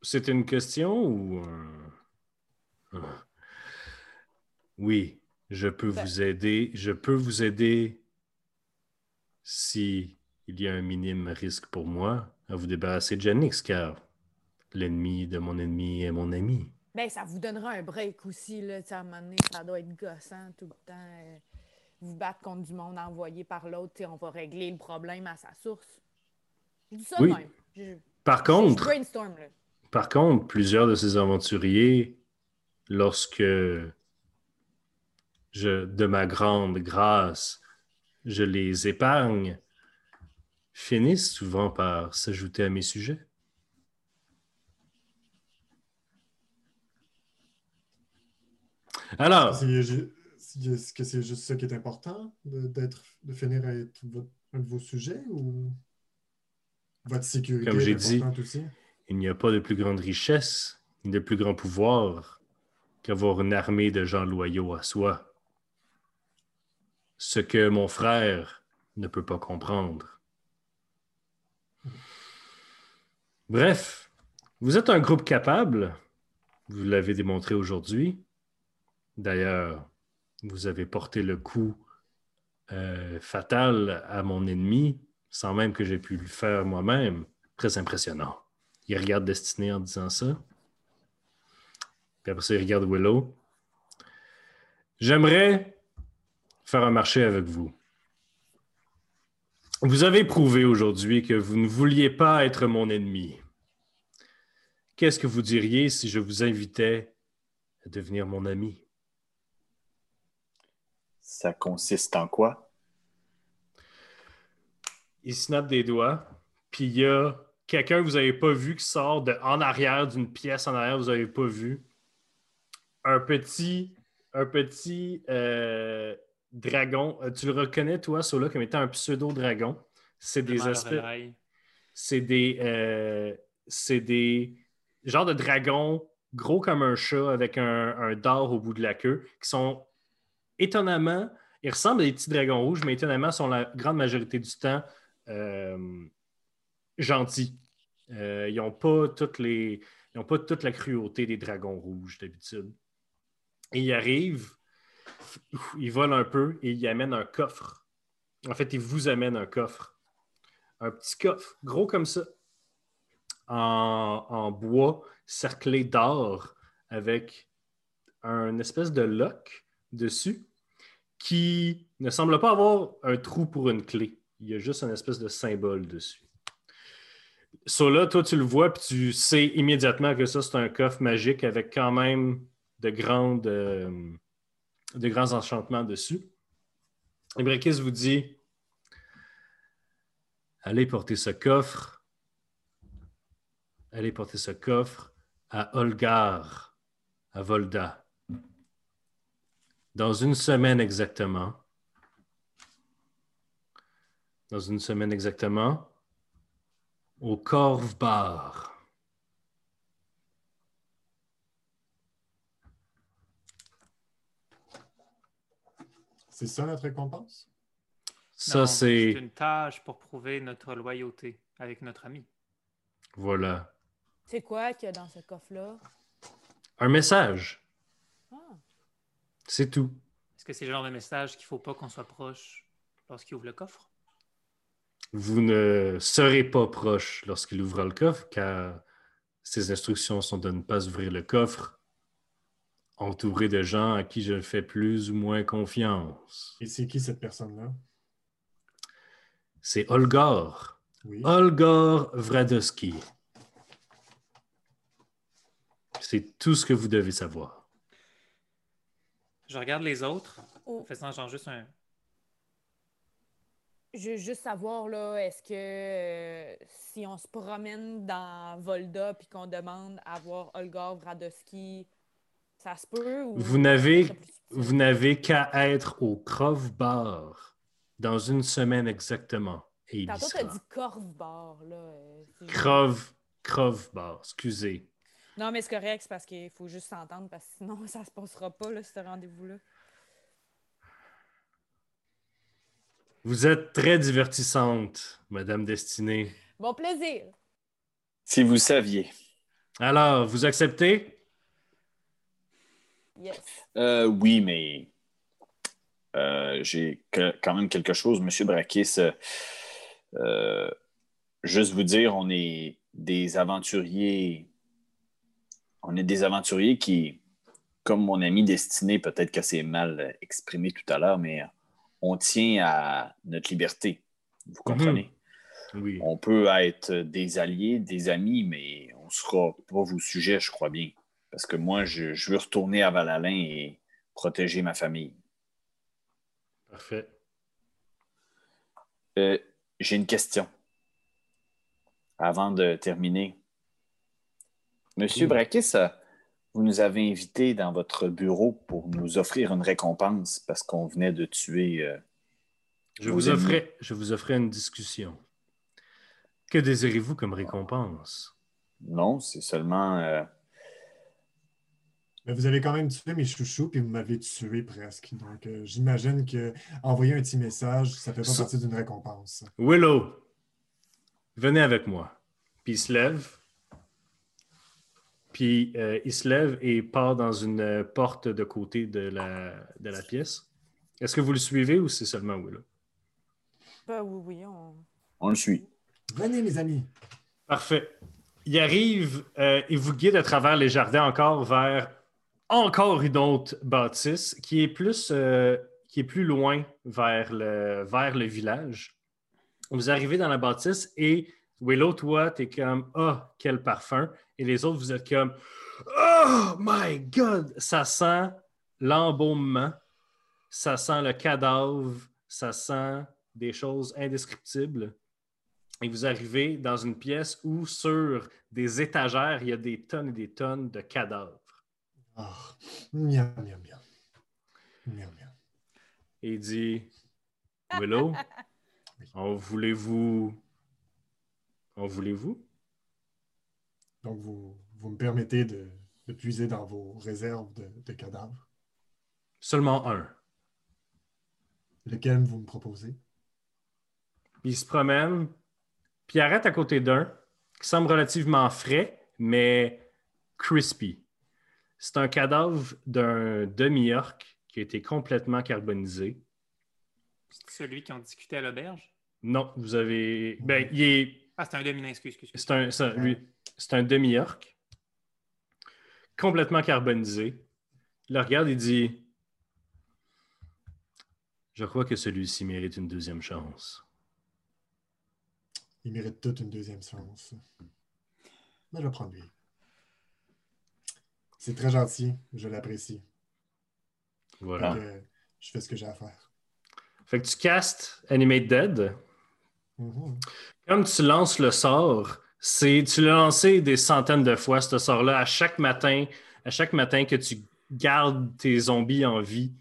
[0.02, 1.40] C'est- une question ou...
[1.44, 1.94] un-
[2.94, 3.26] un-
[4.78, 6.72] Oui, je peux Ben- vous aider.
[6.74, 8.02] Je peux vous aider
[9.44, 10.18] si
[10.48, 14.02] il y a un minime risque pour moi à vous débarrasser de Janix, car
[14.74, 16.70] l'ennemi de mon ennemi est mon ami.
[17.00, 18.82] Ben, ça vous donnera un break aussi, là.
[18.89, 20.93] À un moment donné, ça doit être gossant tout le temps.
[21.24, 21.38] euh,
[22.02, 25.47] vous battre contre du monde envoyé par l'autre, on va régler le problème à sa
[25.64, 26.02] source.
[26.91, 27.34] Je dis ça de Oui.
[27.34, 27.50] même.
[27.74, 27.95] Je,
[28.26, 29.45] Par contre, brainstorm, là.
[29.91, 32.20] Par contre, plusieurs de ces aventuriers,
[32.89, 33.93] lorsque je,
[35.54, 37.62] de ma grande grâce,
[38.26, 39.58] je les épargne,
[40.74, 43.26] finissent souvent par s'ajouter à mes sujets.
[49.18, 53.99] Alors, Est-ce que c'est juste ça qui est important, de, d'être, de finir à être
[54.03, 55.72] votre- un de vos sujets ou
[57.05, 58.64] votre sécurité Comme j'ai dit, aussi?
[59.10, 62.41] il n'y a pas de plus grande richesse, ni de plus grand pouvoir
[63.03, 65.34] qu'avoir une armée de gens loyaux à soi.
[67.18, 68.64] Ce que mon frère
[68.97, 70.20] ne peut pas comprendre.
[73.49, 74.12] Bref,
[74.62, 75.95] vous êtes un groupe capable,
[76.68, 78.22] vous l'avez démontré aujourd'hui.
[79.20, 79.86] D'ailleurs,
[80.43, 81.76] vous avez porté le coup
[82.72, 84.97] euh, fatal à mon ennemi
[85.30, 87.26] sans même que j'ai pu le faire moi-même.
[87.57, 88.39] Très impressionnant.
[88.88, 90.41] Il regarde Destiné en disant ça.
[92.24, 93.36] Puis après ça, il regarde Willow.
[95.01, 95.78] J'aimerais
[96.63, 97.74] faire un marché avec vous.
[99.82, 103.38] Vous avez prouvé aujourd'hui que vous ne vouliez pas être mon ennemi.
[104.95, 107.13] Qu'est-ce que vous diriez si je vous invitais
[107.86, 108.82] à devenir mon ami?
[111.32, 112.71] Ça consiste en quoi?
[115.23, 116.27] il snap des doigts,
[116.71, 117.36] puis il y a
[117.67, 120.97] quelqu'un que vous n'avez pas vu qui sort de, en arrière d'une pièce en arrière,
[120.97, 121.84] vous n'avez pas vu.
[123.03, 123.95] Un petit,
[124.34, 126.15] un petit euh,
[126.51, 127.19] dragon.
[127.21, 129.77] Euh, Tu le reconnais, toi, Sola, comme étant un pseudo-dragon?
[130.17, 131.36] C'est des relais.
[131.93, 132.57] C'est des.
[132.59, 133.36] euh,
[133.67, 134.57] c'est des
[135.03, 138.95] genres de dragons gros comme un chat avec un, un dard au bout de la
[138.95, 139.86] queue qui sont
[140.60, 141.30] étonnamment.
[141.64, 144.84] Ils ressemblent à des petits dragons rouges, mais étonnamment sont la grande majorité du temps
[145.28, 146.05] euh,
[146.97, 147.60] gentils.
[148.12, 152.74] Euh, ils n'ont pas toute la cruauté des dragons rouges d'habitude.
[153.74, 154.51] Et ils arrivent,
[155.78, 157.86] ils volent un peu et ils amènent un coffre.
[158.47, 159.95] En fait, ils vous amènent un coffre.
[160.80, 162.24] Un petit coffre, gros comme ça,
[163.47, 166.55] en, en bois, cerclé d'or,
[166.89, 167.49] avec
[168.24, 170.49] un espèce de lock dessus
[171.20, 174.20] qui ne semble pas avoir un trou pour une clé.
[174.39, 176.22] Il y a juste un espèce de symbole dessus.
[177.65, 181.03] Ça là, toi, tu le vois, puis tu sais immédiatement que ça, c'est un coffre
[181.03, 182.45] magique avec quand même
[182.80, 184.11] de, grandes, euh,
[184.95, 186.32] de grands enchantements dessus.
[187.38, 188.38] Et Brekis vous dit
[190.61, 192.03] Allez porter ce coffre.
[193.91, 195.13] Allez porter ce coffre
[195.49, 196.78] à Olgar,
[197.34, 198.09] à Volda.
[199.96, 201.54] Dans une semaine exactement.
[204.50, 205.88] Dans une semaine exactement.
[207.20, 208.70] Au Corve Bar.
[216.30, 217.50] C'est ça notre récompense?
[218.32, 219.12] Ça, c'est.
[219.12, 222.26] une tâche pour prouver notre loyauté avec notre ami.
[223.18, 223.74] Voilà.
[224.26, 225.76] C'est quoi qu'il y a dans ce coffre-là?
[226.80, 227.59] Un message.
[229.50, 229.91] C'est tout.
[230.38, 232.68] Est-ce que c'est le genre de message qu'il ne faut pas qu'on soit proche
[233.10, 233.89] lorsqu'il ouvre le coffre?
[235.12, 238.80] Vous ne serez pas proche lorsqu'il ouvrira le coffre, car
[239.41, 241.80] ses instructions sont de ne pas ouvrir le coffre
[242.97, 246.56] entouré de gens à qui je fais plus ou moins confiance.
[246.62, 247.74] Et c'est qui cette personne-là?
[249.64, 250.80] C'est Olgar.
[251.06, 251.22] Oui.
[251.24, 252.93] Olgar Vradowski.
[256.02, 257.59] C'est tout ce que vous devez savoir.
[259.50, 260.80] Je regarde les autres, Oh.
[260.82, 261.66] en faisant genre juste un.
[263.95, 269.28] Je veux juste savoir, là, est-ce que euh, si on se promène dans Volda puis
[269.28, 271.88] qu'on demande à voir Olgar Vradowski,
[272.58, 273.24] ça se peut?
[273.24, 274.08] Ou Vous n'avez-?
[274.52, 277.58] Vous n'avez qu'à être au Crove Bar
[277.97, 279.64] dans une semaine exactement.
[279.88, 280.43] Et il y Tantôt, sera.
[280.43, 281.76] t'as dit Corve Bar, là.
[281.76, 284.88] euh, c'est- Crove, Crove Bar, excusez.
[285.40, 288.12] Non, mais c'est correct, c'est parce qu'il faut juste s'entendre, parce que sinon, ça se
[288.12, 289.56] passera pas, là, ce rendez-vous-là.
[293.24, 296.30] Vous êtes très divertissante, Madame Destinée.
[296.60, 297.24] Bon plaisir!
[298.26, 299.10] Si vous saviez.
[299.80, 301.18] Alors, vous acceptez?
[303.22, 303.42] Yes.
[303.78, 304.92] Euh, oui, mais
[306.18, 308.96] euh, j'ai que- quand même quelque chose, Monsieur Brakis.
[308.98, 309.12] euh,
[310.16, 310.70] euh,
[311.46, 314.49] juste vous dire, on est des aventuriers.
[315.84, 317.21] On est des aventuriers qui,
[317.84, 321.43] comme mon ami Destiné, peut-être que c'est mal exprimé tout à l'heure, mais
[322.01, 324.01] on tient à notre liberté.
[324.45, 325.11] Vous comprenez?
[325.73, 325.99] Oui.
[326.01, 330.51] On peut être des alliés, des amis, mais on ne sera pas vos sujets, je
[330.51, 330.89] crois bien.
[331.32, 333.80] Parce que moi, je, je veux retourner à Val-Alain et
[334.15, 335.13] protéger ma famille.
[336.69, 337.07] Parfait.
[339.17, 339.38] Euh,
[339.80, 340.47] J'ai une question.
[342.17, 343.39] Avant de terminer.
[345.00, 345.30] Monsieur Oui.
[345.30, 345.72] Brakis,
[346.54, 351.14] vous nous avez invités dans votre bureau pour nous offrir une récompense parce qu'on venait
[351.14, 351.84] de tuer.
[351.84, 351.97] euh,
[353.00, 355.18] Je vous, offrais, je vous offrais une discussion.
[356.52, 358.36] Que désirez-vous comme récompense?
[358.82, 360.00] Non, c'est seulement.
[360.00, 360.24] euh,
[362.26, 365.14] Mais vous avez quand même tué mes chouchous, puis vous m'avez tué presque.
[365.14, 369.43] Donc, euh, j'imagine que envoyer un petit message, ça fait pas partie d'une récompense.
[369.58, 370.26] Willow,
[371.38, 372.20] venez avec moi.
[372.64, 373.38] Puis il se lève.
[375.34, 379.53] Puis euh, il se lève et part dans une euh, porte de côté de la,
[379.80, 380.49] de la pièce.
[380.99, 382.63] Est-ce que vous le suivez ou c'est seulement Willow?
[383.88, 384.75] Ben oui, oui, on...
[385.19, 385.65] on le suit.
[386.15, 386.84] Venez, mes amis.
[387.47, 387.89] Parfait.
[388.45, 391.91] Il arrive, euh, il vous guide à travers les jardins encore vers
[392.49, 395.55] encore une autre bâtisse qui est plus, euh,
[395.88, 398.95] qui est plus loin vers le, vers le village.
[399.69, 404.09] Vous arrivez dans la bâtisse et Willow, toi, tu es comme Ah, quel parfum.
[404.40, 405.34] Et les autres, vous êtes comme
[405.86, 407.54] Oh my God!
[407.58, 408.30] Ça sent
[408.80, 409.74] l'embaumement,
[410.50, 411.94] ça sent le cadavre,
[412.26, 413.04] ça sent
[413.36, 414.96] des choses indescriptibles
[415.82, 420.10] et vous arrivez dans une pièce où sur des étagères, il y a des tonnes
[420.10, 421.40] et des tonnes de cadavres.
[422.16, 422.56] Ah,
[422.94, 423.80] miam, miam, miam.
[424.88, 425.34] Miam, miam.
[426.22, 426.90] Et il dit
[427.78, 428.14] Willow,
[429.14, 430.34] en voulez-vous
[431.76, 432.49] En voulez-vous?
[434.04, 435.72] Donc, vous, vous me permettez de,
[436.08, 438.47] de puiser dans vos réserves de, de cadavres.
[439.39, 440.10] Seulement un.
[441.86, 442.95] Lequel vous me proposez?
[444.43, 445.28] Il se promène,
[446.08, 447.14] puis il arrête à côté d'un
[447.62, 449.91] qui semble relativement frais, mais
[450.38, 451.04] crispy.
[451.78, 456.22] C'est un cadavre d'un demi-orc qui a été complètement carbonisé.
[457.30, 458.82] C'est celui qui ont discuté à l'auberge?
[459.24, 460.38] Non, vous avez.
[460.41, 462.14] Ben, il est Ah, c'est un excuse, excuse.
[462.16, 462.32] excuse.
[462.36, 463.18] C'est un, ça, lui,
[463.60, 464.39] c'est un demi-orc,
[466.18, 467.45] complètement carbonisé.
[468.07, 469.05] Il le regarde et dit
[471.53, 473.84] Je crois que celui-ci mérite une deuxième chance.
[475.84, 477.36] Il mérite toute une deuxième chance.
[478.72, 479.24] Mais je vais prendre lui.
[481.38, 483.01] C'est très gentil, je l'apprécie.
[484.39, 484.74] Voilà.
[484.74, 485.01] Donc, euh,
[485.39, 486.32] je fais ce que j'ai à faire.
[487.05, 488.95] Fait que tu castes Animate Dead.
[489.78, 490.20] Mhm.
[490.68, 495.20] Comme tu lances le sort, c'est tu l'as lancé des centaines de fois, ce sort-là,
[495.20, 496.06] à chaque matin,
[496.46, 497.40] à chaque matin que tu
[497.72, 499.52] gardes tes zombies en vie,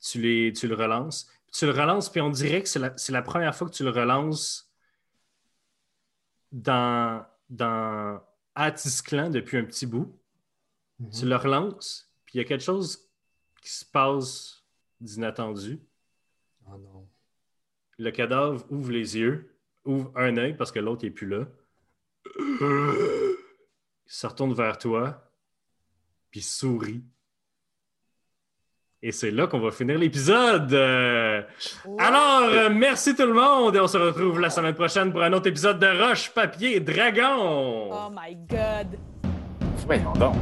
[0.00, 1.30] tu, les, tu le relances.
[1.52, 3.84] Tu le relances, puis on dirait que c'est la, c'est la première fois que tu
[3.84, 4.70] le relances
[6.50, 8.20] dans, dans
[8.54, 10.18] Atisclan depuis un petit bout.
[10.98, 11.10] Mhm.
[11.10, 13.08] Tu le relances, puis il y a quelque chose
[13.62, 14.64] qui se passe
[15.00, 15.80] d'inattendu.
[16.66, 17.06] Non.
[17.98, 19.54] Le cadavre ouvre les yeux,
[19.84, 21.46] ouvre un œil parce que l'autre n'est plus là.
[22.38, 23.36] Il
[24.06, 25.22] se retourne vers toi,
[26.30, 27.02] puis sourit.
[29.02, 30.72] Et c'est là qu'on va finir l'épisode.
[30.72, 31.42] Euh,
[31.98, 35.32] Alors, euh, merci tout le monde et on se retrouve la semaine prochaine pour un
[35.34, 37.90] autre épisode de Roche, Papier, Dragon.
[37.92, 38.98] Oh my god!
[39.86, 40.36] Voyons donc.